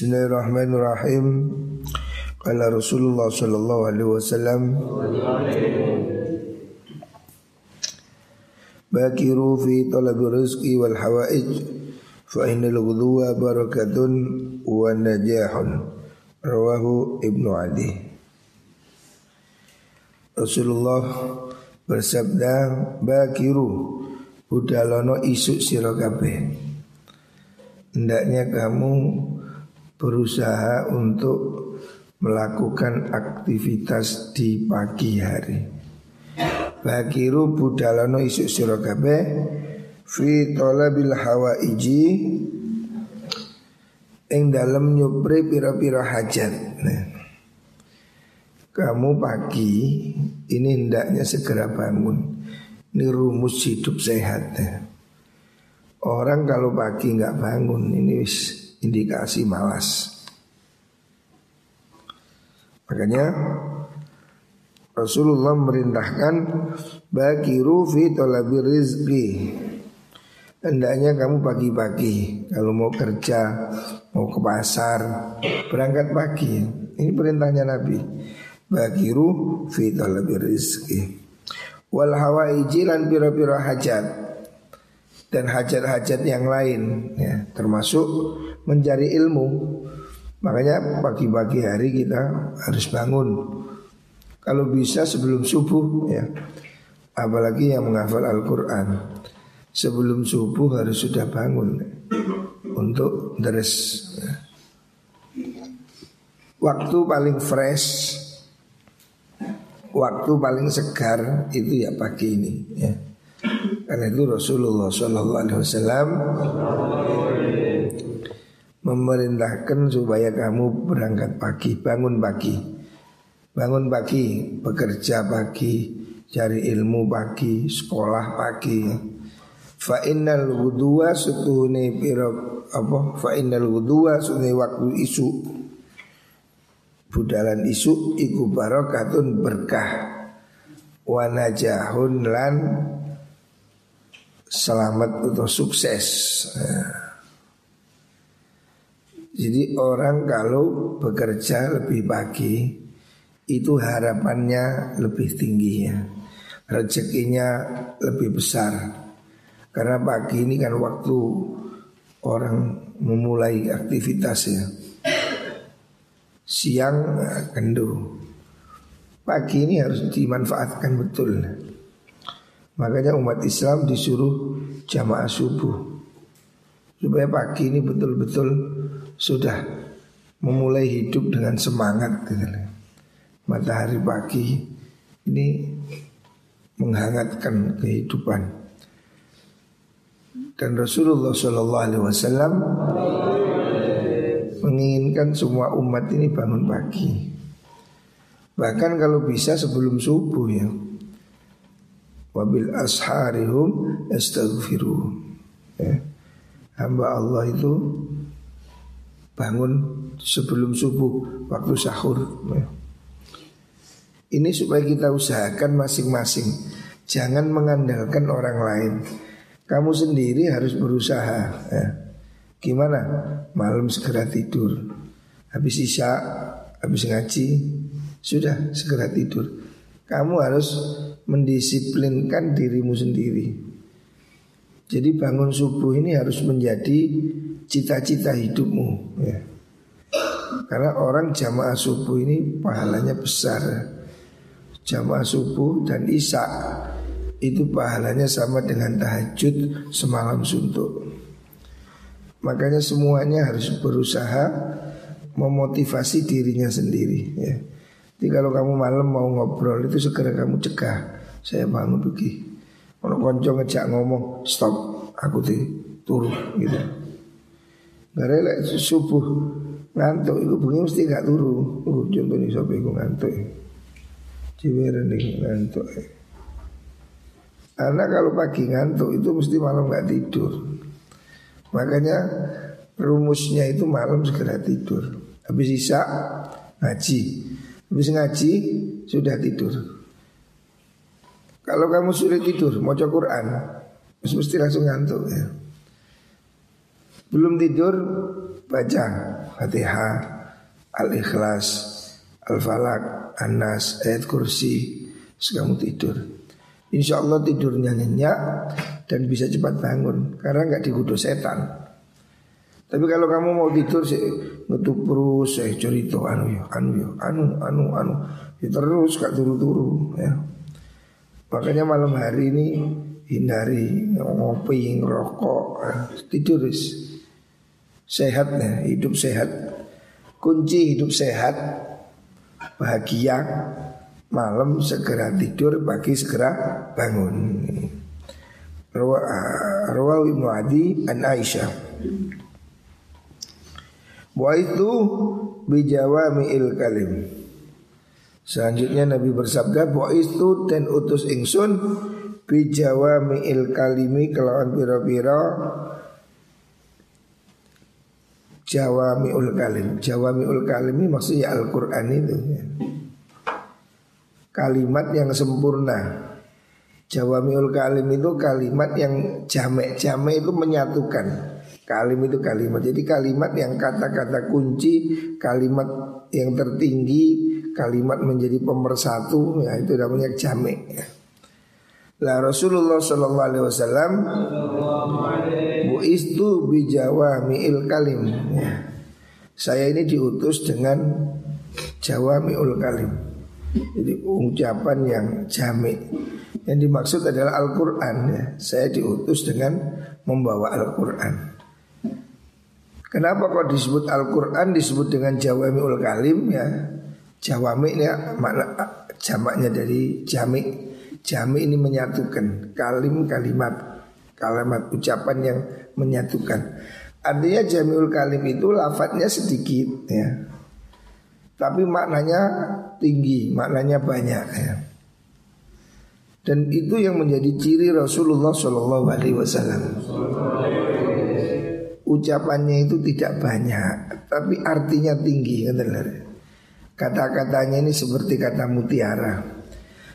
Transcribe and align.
Bismillahirrahmanirrahim. 0.00 1.26
Qala 2.40 2.72
Rasulullah 2.72 3.28
sallallahu 3.28 3.84
alaihi 3.84 4.08
wasallam 4.08 4.60
Bakiru 8.88 9.60
fi 9.60 9.92
talabi 9.92 10.24
rizqi 10.40 10.80
wal 10.80 10.96
hawaij 10.96 11.52
fa 12.24 12.48
innal 12.48 12.80
ghudwa 12.80 13.36
barakatun 13.36 14.12
wa 14.64 14.88
najahun. 14.96 15.68
Rawahu 16.48 17.20
Ibnu 17.20 17.50
Adi. 17.52 17.92
Rasulullah 20.32 21.12
bersabda 21.84 22.56
bakiru 23.04 24.00
budalono 24.48 25.20
isuk 25.28 25.60
sira 25.60 25.92
kabeh. 25.92 26.56
Hendaknya 27.92 28.48
kamu 28.48 28.92
berusaha 30.00 30.88
untuk 30.88 31.38
melakukan 32.24 33.12
aktivitas 33.12 34.32
di 34.32 34.64
pagi 34.64 35.20
hari. 35.20 35.60
Bagiru 36.80 37.52
budalano 37.52 38.16
isuk 38.24 38.48
sira 38.48 38.80
kabeh 38.80 39.20
fi 40.08 40.56
talabil 40.56 41.12
hawaiji 41.12 42.04
ing 44.32 44.42
dalam 44.48 44.96
nyupri 44.96 45.44
pira-pira 45.44 46.00
hajat. 46.00 46.52
Nah, 46.80 47.02
kamu 48.72 49.20
pagi 49.20 49.72
ini 50.48 50.68
hendaknya 50.80 51.28
segera 51.28 51.68
bangun. 51.68 52.40
Ini 52.96 53.06
rumus 53.12 53.60
hidup 53.68 54.00
sehat. 54.00 54.42
Nah. 54.56 54.76
Orang 56.00 56.48
kalau 56.48 56.72
pagi 56.72 57.12
nggak 57.12 57.36
bangun 57.36 57.92
ini 57.92 58.24
indikasi 58.80 59.44
malas. 59.44 60.18
Makanya 62.90 63.30
Rasulullah 64.90 65.54
merintahkan 65.54 66.34
bagi 67.08 67.62
rufi 67.62 68.10
tolabi 68.12 68.58
rizki. 68.60 69.26
Hendaknya 70.60 71.16
kamu 71.16 71.40
pagi-pagi 71.40 72.16
kalau 72.52 72.76
mau 72.76 72.92
kerja, 72.92 73.40
mau 74.12 74.28
ke 74.28 74.38
pasar, 74.44 75.00
berangkat 75.72 76.12
pagi. 76.12 76.60
Ini 77.00 77.16
perintahnya 77.16 77.64
Nabi. 77.64 77.96
Bagi 78.68 79.08
rufi 79.08 79.96
tolabi 79.96 80.36
rizki. 80.36 81.00
Wal 81.90 82.12
hawaiji 82.12 82.84
lan 82.84 83.08
pira-pira 83.08 83.56
hajat 83.56 84.04
dan 85.30 85.46
hajat-hajat 85.46 86.20
yang 86.26 86.44
lain 86.44 87.14
ya, 87.16 87.46
termasuk 87.54 88.06
mencari 88.64 89.12
ilmu 89.16 89.46
Makanya 90.40 91.04
pagi-pagi 91.04 91.60
hari 91.60 91.92
kita 91.92 92.52
harus 92.64 92.84
bangun 92.88 93.28
Kalau 94.40 94.72
bisa 94.72 95.04
sebelum 95.04 95.44
subuh 95.44 96.08
ya 96.08 96.24
Apalagi 97.12 97.76
yang 97.76 97.92
menghafal 97.92 98.24
Al-Quran 98.24 98.86
Sebelum 99.70 100.24
subuh 100.24 100.80
harus 100.80 101.04
sudah 101.04 101.28
bangun 101.28 101.78
Untuk 102.72 103.36
dress 103.38 103.72
ya. 104.16 104.32
Waktu 106.60 106.96
paling 107.04 107.38
fresh 107.40 108.16
Waktu 109.90 110.32
paling 110.38 110.70
segar 110.70 111.50
itu 111.50 111.82
ya 111.82 111.90
pagi 111.98 112.38
ini 112.38 112.52
ya. 112.78 112.94
Karena 113.90 114.06
itu 114.06 114.22
Rasulullah 114.22 114.86
SAW 114.86 115.26
memerintahkan 118.80 119.92
supaya 119.92 120.32
kamu 120.32 120.88
berangkat 120.88 121.36
pagi, 121.36 121.76
bangun 121.76 122.16
pagi. 122.16 122.56
Bangun 123.50 123.92
pagi, 123.92 124.56
bekerja 124.62 125.26
pagi, 125.28 125.92
cari 126.30 126.64
ilmu 126.70 127.10
pagi, 127.10 127.68
sekolah 127.68 128.26
pagi. 128.38 128.80
Fa 129.80 130.04
innal 130.04 130.48
wudhuwa 130.48 131.12
sutuhuni 131.16 132.00
piro 132.00 132.28
apa? 132.68 133.16
Fa 133.16 133.32
innal 133.36 133.68
wudhuwa 133.68 134.20
sutuhuni 134.20 134.52
waktu 134.52 134.86
isu. 135.04 135.28
Budalan 137.10 137.66
isu 137.66 138.16
iku 138.16 138.48
barokatun 138.48 139.42
berkah. 139.42 139.90
Wanajahun 141.10 142.14
lan 142.22 142.54
selamat 144.46 145.34
atau 145.34 145.48
sukses. 145.50 146.06
Nah. 146.54 147.09
Jadi 149.40 149.72
orang 149.80 150.28
kalau 150.28 151.00
bekerja 151.00 151.80
lebih 151.80 152.04
pagi 152.04 152.76
itu 153.48 153.72
harapannya 153.80 155.00
lebih 155.00 155.32
tinggi 155.32 155.88
ya. 155.88 155.96
Rezekinya 156.68 157.48
lebih 158.04 158.36
besar. 158.36 159.00
Karena 159.72 159.96
pagi 160.04 160.44
ini 160.44 160.60
kan 160.60 160.76
waktu 160.76 161.18
orang 162.28 162.56
memulai 163.00 163.72
aktivitasnya. 163.72 164.76
Siang 166.44 166.96
kendu. 167.56 168.20
Pagi 169.24 169.64
ini 169.64 169.80
harus 169.80 170.04
dimanfaatkan 170.12 171.00
betul. 171.00 171.40
Makanya 172.76 173.16
umat 173.16 173.40
Islam 173.40 173.88
disuruh 173.88 174.60
jamaah 174.84 175.30
subuh. 175.30 175.96
Supaya 177.00 177.24
pagi 177.24 177.72
ini 177.72 177.80
betul-betul 177.80 178.48
sudah 179.20 179.60
memulai 180.40 180.88
hidup 180.88 181.28
dengan 181.28 181.60
semangat 181.60 182.24
gitu. 182.24 182.48
Matahari 183.44 184.00
pagi 184.00 184.64
ini 185.28 185.68
menghangatkan 186.80 187.76
kehidupan. 187.76 188.40
Dan 190.56 190.76
Rasulullah 190.76 191.36
Shallallahu 191.36 191.84
Alaihi 191.84 192.04
Wasallam 192.04 192.52
menginginkan 194.64 195.36
semua 195.36 195.76
umat 195.76 196.08
ini 196.12 196.32
bangun 196.32 196.64
pagi. 196.64 197.28
Bahkan 198.56 198.92
kalau 198.96 199.24
bisa 199.24 199.56
sebelum 199.56 200.00
subuh 200.00 200.46
ya. 200.48 200.68
Wabil 202.30 202.70
asharihum 202.76 203.68
astaghfiru. 204.12 204.96
Ya. 205.80 206.04
Hamba 206.76 207.18
Allah 207.18 207.50
itu 207.50 207.72
bangun 209.40 209.72
sebelum 210.20 210.76
subuh 210.76 211.48
waktu 211.48 211.72
sahur. 211.80 212.44
Ini 214.30 214.52
supaya 214.52 214.84
kita 214.84 215.08
usahakan 215.10 215.80
masing-masing. 215.80 216.46
Jangan 217.08 217.48
mengandalkan 217.50 218.28
orang 218.28 218.58
lain. 218.60 218.92
Kamu 219.66 219.90
sendiri 219.90 220.52
harus 220.52 220.76
berusaha. 220.76 221.40
Ya. 221.72 221.84
Gimana? 222.60 223.00
Malam 223.56 223.88
segera 223.88 224.28
tidur. 224.28 224.76
Habis 225.50 225.82
isya, 225.82 226.10
habis 226.78 227.08
ngaji, 227.10 227.46
sudah 228.22 228.70
segera 228.70 229.10
tidur. 229.10 229.50
Kamu 230.06 230.38
harus 230.38 230.68
mendisiplinkan 231.26 232.54
dirimu 232.54 232.94
sendiri. 232.94 233.69
Jadi 234.90 235.14
bangun 235.14 235.54
subuh 235.54 235.94
ini 235.94 236.18
harus 236.18 236.42
menjadi 236.42 236.98
cita-cita 237.70 238.34
hidupmu 238.34 238.88
ya. 239.22 239.38
Karena 240.66 240.98
orang 240.98 241.30
jamaah 241.30 241.78
subuh 241.78 242.18
ini 242.18 242.58
pahalanya 242.58 243.14
besar 243.14 243.62
Jamaah 244.82 245.22
subuh 245.22 245.86
dan 245.86 246.10
isya 246.10 246.42
Itu 247.38 247.70
pahalanya 247.70 248.26
sama 248.26 248.58
dengan 248.66 248.98
tahajud 248.98 249.86
semalam 249.94 250.42
suntuk 250.42 251.06
Makanya 252.42 252.82
semuanya 252.82 253.46
harus 253.46 253.70
berusaha 253.78 254.50
Memotivasi 255.38 256.26
dirinya 256.26 256.66
sendiri 256.66 257.20
ya. 257.38 257.54
Jadi 258.18 258.26
kalau 258.26 258.50
kamu 258.50 258.74
malam 258.74 259.06
mau 259.06 259.30
ngobrol 259.30 259.86
itu 259.86 260.02
segera 260.02 260.34
kamu 260.34 260.58
cegah 260.58 260.98
Saya 261.46 261.70
bangun 261.70 262.02
pergi 262.02 262.49
Kalau 263.00 263.16
konco 263.16 263.50
ngejak 263.56 263.88
ngomong 263.88 264.44
Stop 264.44 264.72
aku 265.16 265.40
turun 266.04 266.32
gitu 266.60 267.00
karena 268.10 268.42
lek 268.42 268.58
subuh 268.66 269.22
ngantuk 269.94 270.36
itu 270.42 270.54
bunyi 270.58 270.78
mesti 270.82 271.00
gak 271.06 271.24
turu. 271.26 271.82
Uh, 271.86 272.02
contohnya 272.10 272.48
sampai 272.50 272.76
iku 272.82 272.90
ngantuk. 272.90 273.32
Ciweren 274.58 275.06
nih 275.08 275.24
ngantuk. 275.40 275.86
Karena 277.78 278.04
kalau 278.10 278.30
pagi 278.34 278.66
ngantuk 278.66 279.14
itu 279.14 279.28
mesti 279.30 279.56
malam 279.62 279.86
gak 279.88 280.10
tidur. 280.10 280.52
Makanya 281.70 282.16
rumusnya 282.98 283.70
itu 283.70 283.86
malam 283.86 284.26
segera 284.26 284.58
tidur. 284.58 285.06
Habis 285.46 285.68
isa 285.70 286.02
ngaji. 286.82 287.20
Habis 287.94 288.08
ngaji 288.10 288.52
sudah 289.06 289.38
tidur. 289.38 289.99
Kalau 291.60 291.86
kamu 291.92 292.10
sudah 292.10 292.40
tidur 292.40 292.72
mau 292.80 292.96
Quran, 292.96 293.46
mesti 294.20 294.56
langsung 294.56 294.84
ngantuk 294.88 295.22
ya. 295.28 295.44
Belum 297.30 297.54
tidur 297.60 297.94
baca 298.66 299.04
Fatihah, 299.54 300.14
Al-Ikhlas, 300.98 301.66
Al-Falak, 302.50 303.36
An-Nas, 303.38 304.02
ayat 304.02 304.26
kursi 304.26 305.06
Terus 305.40 305.56
kamu 305.56 305.74
tidur. 305.80 306.16
Insya 306.90 307.22
Allah 307.22 307.38
tidurnya 307.40 307.94
nyenyak 307.94 308.38
Dan 309.06 309.30
bisa 309.30 309.46
cepat 309.46 309.78
bangun 309.78 310.42
Karena 310.42 310.66
nggak 310.66 310.90
dikudu 310.90 311.14
setan. 311.14 311.64
Tapi 312.90 313.04
kalau 313.06 313.30
kamu 313.30 313.48
mau 313.54 313.70
tidur 313.70 314.02
sih 314.02 314.18
Ngetuk 314.66 315.06
terus 315.06 315.48
saya 315.54 315.70
cerita 315.78 316.18
anu 316.26 316.50
ya 316.50 316.66
Anu 316.74 316.90
ya 316.98 317.08
anu 317.30 317.56
anu 317.62 317.84
anu. 317.94 318.14
Ya, 318.58 318.68
Terus 318.68 319.16
gak 319.16 319.32
turu-turu 319.38 320.18
ya 320.18 320.34
Makanya 321.50 321.82
malam 321.82 322.14
hari 322.14 322.54
ini 322.54 322.66
Hindari 323.30 324.10
ngopi, 324.18 324.98
ngerokok. 324.98 325.78
Tidur 326.30 326.66
Sehat 328.10 328.58
ya, 328.58 328.82
hidup 328.90 329.14
sehat. 329.14 329.46
Kunci 330.42 330.94
hidup 330.94 331.14
sehat 331.14 331.54
Bahagia 332.74 333.38
Malam 334.30 334.82
segera 334.82 335.30
tidur 335.34 335.78
Pagi 335.82 336.14
segera 336.14 336.50
bangun. 336.94 337.66
Rawawi 339.90 340.34
Ibnu 340.34 340.46
Adi 340.50 340.84
An 341.06 341.22
Aisyah. 341.22 341.70
Wa 344.34 344.50
itu 344.54 344.90
il 346.50 346.66
kalim 346.74 347.39
Selanjutnya 348.44 349.16
Nabi 349.16 349.30
bersabda 349.30 349.90
itu 350.16 350.66
dan 350.66 350.90
utus 350.90 351.28
ingsun 351.28 351.70
il 352.50 353.62
kalimi 353.70 354.34
Kelawan 354.34 354.74
pira-pira 354.74 355.38
Jawamiul 358.70 359.58
Kalim. 359.58 359.98
Jawamiul 359.98 360.62
Kalim 360.62 360.94
ini 361.02 361.08
maksudnya 361.10 361.50
Al-Quran 361.58 362.06
itu. 362.14 362.36
Kalimat 364.54 365.10
yang 365.10 365.34
sempurna. 365.34 365.98
Jawamiul 367.10 367.74
Kalim 367.74 368.06
itu 368.14 368.30
kalimat 368.38 368.94
yang 368.94 369.42
jamek-jamek 369.50 370.38
itu 370.38 370.50
menyatukan. 370.54 371.26
Kalim 371.82 372.22
itu 372.22 372.38
kalimat. 372.38 372.78
Jadi 372.86 373.02
kalimat 373.02 373.50
yang 373.58 373.74
kata-kata 373.74 374.46
kunci 374.46 375.10
Kalimat 375.42 375.90
yang 376.30 376.54
tertinggi 376.54 377.49
Kalimat 377.80 378.20
menjadi 378.20 378.60
pemersatu 378.60 379.64
ya 379.64 379.80
Itu 379.80 379.96
namanya 379.96 380.28
jamek 380.36 380.78
ya. 380.92 381.04
Lah 382.20 382.44
Rasulullah 382.44 383.00
Shallallahu 383.00 383.46
Alaihi 383.48 383.64
Wasallam 383.64 384.12
Bu 385.88 385.96
istu 386.04 386.68
bijawamiil 386.68 387.88
kalim 387.88 388.20
ya. 388.52 388.92
Saya 389.56 389.88
ini 389.88 390.04
diutus 390.04 390.68
dengan 390.68 391.00
jawamiul 392.04 392.76
kalim 392.76 393.08
Jadi 393.72 394.20
ucapan 394.20 394.98
yang 395.08 395.26
jamik 395.48 395.96
Yang 396.68 396.78
dimaksud 396.84 397.20
adalah 397.24 397.56
Al-Quran 397.56 398.16
ya. 398.36 398.44
Saya 398.60 398.92
diutus 398.92 399.48
dengan 399.48 399.80
membawa 400.28 400.76
Al-Quran 400.76 401.56
Kenapa 403.08 403.48
kok 403.48 403.72
disebut 403.72 404.12
Al-Quran 404.12 404.76
disebut 404.76 405.08
dengan 405.08 405.40
jawamiul 405.40 405.98
kalim 405.98 406.52
ya 406.52 406.68
Jawami 407.40 407.96
ini 407.96 408.06
makna 408.36 408.76
jamaknya 409.16 409.72
dari 409.72 410.28
jamik 410.28 410.90
Jami 411.20 411.68
ini 411.68 411.76
menyatukan 411.76 412.72
kalim 412.72 413.28
kalimat 413.28 414.00
kalimat 414.40 414.88
ucapan 414.88 415.38
yang 415.44 415.58
menyatukan. 416.00 416.80
Artinya 417.20 417.62
jamiul 417.68 418.08
kalim 418.08 418.40
itu 418.48 418.72
lafadznya 418.72 419.28
sedikit 419.28 420.08
ya. 420.08 420.48
Tapi 421.60 421.84
maknanya 421.84 422.40
tinggi, 422.96 423.52
maknanya 423.52 424.00
banyak 424.00 424.46
ya. 424.48 424.74
Dan 426.40 426.72
itu 426.72 426.96
yang 426.96 427.20
menjadi 427.20 427.52
ciri 427.60 427.92
Rasulullah 427.92 428.56
Shallallahu 428.56 429.06
Alaihi 429.12 429.36
Wasallam. 429.36 429.82
Ucapannya 432.08 432.88
itu 432.88 432.96
tidak 433.12 433.44
banyak, 433.44 434.24
tapi 434.32 434.56
artinya 434.64 435.12
tinggi, 435.20 435.68
Kata-katanya 437.00 437.80
ini 437.80 437.96
seperti 437.96 438.36
kata 438.36 438.68
mutiara. 438.68 439.40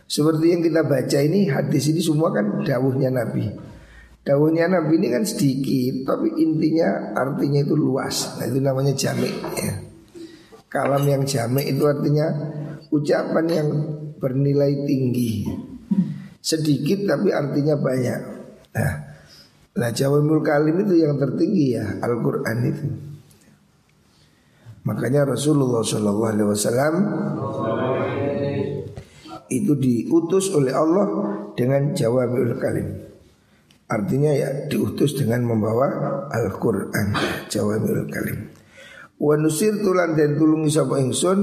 Seperti 0.05 0.53
yang 0.53 0.61
kita 0.61 0.85
baca 0.85 1.17
ini 1.17 1.49
hadis 1.49 1.89
ini 1.89 1.97
semua 1.97 2.29
kan 2.29 2.61
dawuhnya 2.61 3.09
Nabi. 3.09 3.49
Dawuhnya 4.21 4.69
Nabi 4.69 5.01
ini 5.01 5.09
kan 5.09 5.25
sedikit 5.25 6.13
tapi 6.13 6.37
intinya 6.37 7.17
artinya 7.17 7.65
itu 7.65 7.73
luas. 7.73 8.37
Nah 8.37 8.45
itu 8.45 8.61
namanya 8.61 8.93
jamik 8.93 9.33
ya. 9.57 9.81
Kalam 10.69 11.09
yang 11.09 11.25
jamik 11.25 11.65
itu 11.65 11.89
artinya 11.89 12.29
ucapan 12.93 13.45
yang 13.49 13.69
bernilai 14.21 14.85
tinggi. 14.85 15.41
Sedikit 16.37 17.09
tapi 17.09 17.33
artinya 17.33 17.81
banyak. 17.81 18.19
Nah, 18.77 18.93
nah 19.73 19.89
jawabul 19.89 20.45
kalim 20.45 20.85
itu 20.85 21.01
yang 21.01 21.17
tertinggi 21.17 21.81
ya 21.81 21.97
Al-Quran 22.05 22.57
itu. 22.61 23.14
Makanya 24.85 25.25
Rasulullah 25.25 25.81
Shallallahu 25.81 26.29
Alaihi 26.29 26.49
Wasallam 26.49 26.93
itu 29.49 29.73
diutus 29.77 30.53
oleh 30.53 30.73
Allah 30.73 31.05
dengan 31.57 31.93
jawabul 31.97 32.53
kalim. 32.61 33.01
Artinya 33.85 34.33
ya 34.33 34.69
diutus 34.69 35.17
dengan 35.17 35.45
membawa 35.45 35.89
Al-Qur'an 36.29 37.17
jawabul 37.49 38.05
kalim. 38.09 38.49
Wa 39.17 39.33
nusir 39.41 39.73
tulan 39.81 40.13
dan 40.13 40.37
tulungi 40.37 40.69
sapa 40.69 41.01
ingsun 41.01 41.39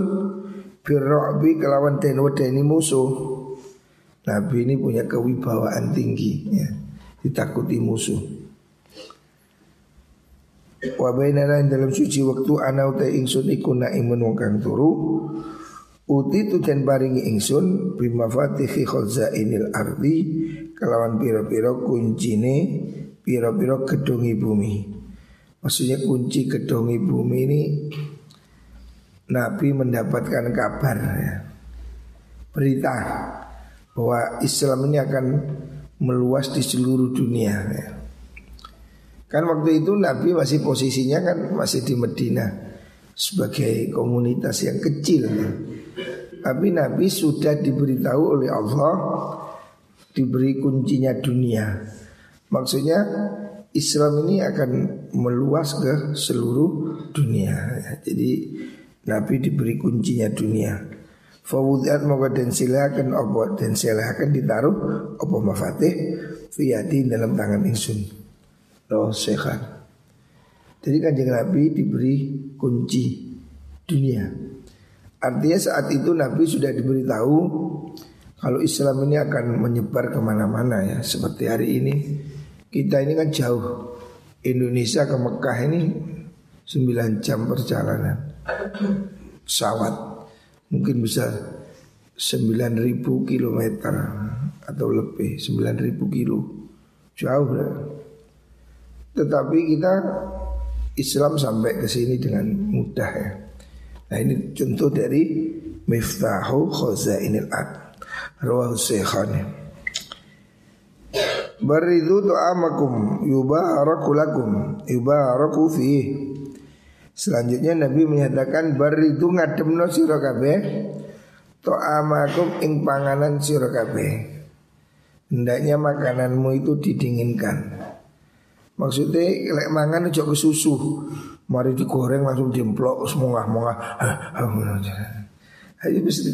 birrabi 0.87 1.59
kelawan 1.59 1.99
den 1.99 2.23
wedeni 2.23 2.63
musuh. 2.63 3.11
Nabi 4.23 4.71
ini 4.71 4.79
punya 4.79 5.03
kewibawaan 5.11 5.91
tinggi 5.91 6.47
ya, 6.47 6.69
ditakuti 7.27 7.83
musuh. 7.83 8.42
Wa 10.83 11.15
bainana 11.15 11.63
dalam 11.63 11.95
suci 11.95 12.27
waktu 12.27 12.53
ana 12.59 12.91
uta 12.91 13.07
ingsun 13.07 13.47
iku 13.55 13.71
naimun 13.71 14.19
wong 14.19 14.35
kang 14.35 14.59
turu 14.59 14.91
Uti 16.03 16.51
tu 16.51 16.59
dan 16.59 16.83
baringi 16.83 17.31
ingsun 17.31 17.95
bima 17.95 18.27
fatihi 18.27 18.83
khazainil 18.83 19.71
ardi 19.71 20.17
kelawan 20.75 21.17
piro-piro 21.23 21.87
kuncine 21.87 22.55
piro-piro 23.23 23.87
gedungi 23.87 24.35
bumi. 24.35 24.75
Maksudnya 25.63 26.03
kunci 26.03 26.51
gedungi 26.51 26.99
bumi 26.99 27.39
ini 27.47 27.61
Nabi 29.31 29.69
mendapatkan 29.71 30.51
kabar 30.51 30.99
ya. 31.23 31.35
Berita 32.51 32.95
bahwa 33.95 34.43
Islam 34.43 34.91
ini 34.91 34.99
akan 34.99 35.25
meluas 36.03 36.51
di 36.51 36.67
seluruh 36.67 37.15
dunia 37.15 37.57
ya. 37.71 38.02
Kan 39.33 39.49
waktu 39.49 39.81
itu 39.81 39.97
Nabi 39.97 40.37
masih 40.37 40.61
posisinya 40.61 41.25
kan 41.25 41.57
masih 41.57 41.81
di 41.81 41.97
Medina 41.97 42.53
sebagai 43.17 43.89
komunitas 43.89 44.61
yang 44.69 44.77
kecil. 44.77 45.25
Tapi 46.45 46.69
Nabi 46.69 47.09
sudah 47.09 47.57
diberitahu 47.57 48.23
oleh 48.37 48.53
Allah 48.53 48.95
diberi 50.13 50.61
kuncinya 50.61 51.17
dunia. 51.17 51.81
Maksudnya 52.53 52.99
Islam 53.73 54.29
ini 54.29 54.45
akan 54.45 54.71
meluas 55.17 55.81
ke 55.81 56.13
seluruh 56.13 57.09
dunia. 57.17 57.57
Jadi 58.05 58.31
Nabi 59.09 59.35
diberi 59.41 59.81
kuncinya 59.81 60.29
dunia. 60.29 60.77
Fawudat 61.43 62.05
moga 62.05 62.31
dan 62.31 62.53
silakan 62.53 63.17
obat 63.17 63.57
dan 63.59 63.73
silakan 63.75 64.29
ditaruh 64.31 64.77
opo 65.17 65.41
mafatih 65.41 66.21
fiyati 66.53 67.09
dalam 67.09 67.33
tangan 67.33 67.65
insun. 67.67 68.22
Roh 68.93 69.09
sehat. 69.09 69.89
Jadi 70.85 70.97
kanjeng 71.01 71.33
Nabi 71.33 71.73
diberi 71.73 72.17
kunci 72.61 73.33
dunia. 73.89 74.29
Artinya 75.17 75.57
saat 75.57 75.89
itu 75.95 76.13
Nabi 76.13 76.45
sudah 76.45 76.69
diberitahu 76.77 77.37
kalau 78.37 78.59
Islam 78.61 79.07
ini 79.07 79.17
akan 79.17 79.63
menyebar 79.63 80.13
ke 80.13 80.19
mana-mana 80.19 80.83
ya 80.83 80.99
seperti 81.01 81.47
hari 81.47 81.79
ini 81.79 81.95
kita 82.69 82.99
ini 83.01 83.15
kan 83.15 83.31
jauh 83.31 83.95
Indonesia 84.43 85.07
ke 85.07 85.15
Mekah 85.15 85.59
ini 85.71 85.81
9 86.67 87.23
jam 87.23 87.47
perjalanan 87.47 88.35
pesawat 89.47 89.95
mungkin 90.75 91.07
bisa 91.07 91.31
9000 92.19 93.07
kilometer 93.31 93.95
atau 94.67 94.89
lebih 94.91 95.39
9000 95.39 96.03
kilo 96.11 96.39
jauh 97.15 97.51
lah. 97.55 98.02
Tetapi 99.13 99.59
kita 99.77 99.93
Islam 100.97 101.37
sampai 101.41 101.81
ke 101.81 101.87
sini 101.89 102.17
dengan 102.21 102.49
mudah 102.49 103.11
ya. 103.13 103.31
Nah 104.13 104.19
ini 104.21 104.53
contoh 104.53 104.93
dari 104.93 105.23
Miftahu 105.89 106.69
Khazainil 106.69 107.49
Ad 107.49 107.97
Rawahu 108.45 108.77
Syekhani 108.77 109.41
Baridu 111.63 112.27
tu'amakum 112.27 113.25
yubaraku 113.25 114.11
lakum 114.13 114.51
yubaraku 114.85 115.65
fi 115.73 115.93
Selanjutnya 117.13 117.87
Nabi 117.87 118.09
menyatakan 118.09 118.75
baridu 118.81 119.37
ngademno 119.37 119.85
sira 119.93 120.17
kabeh 120.17 120.59
to'amakum 121.61 122.65
ing 122.65 122.83
panganan 122.83 123.39
sira 123.39 123.69
kabeh. 123.69 124.43
Hendaknya 125.29 125.77
makananmu 125.77 126.51
itu 126.57 126.77
didinginkan. 126.81 127.82
Maksudnya 128.83 129.23
lek 129.55 129.71
mangan 129.71 130.11
aja 130.11 130.27
ke 130.27 130.35
susu. 130.35 130.75
Mari 131.47 131.79
digoreng 131.79 132.27
langsung 132.27 132.51
dimplok 132.51 133.07
semua 133.07 133.47
mongah. 133.47 133.79
Ayo 135.87 135.99
mesti 136.03 136.31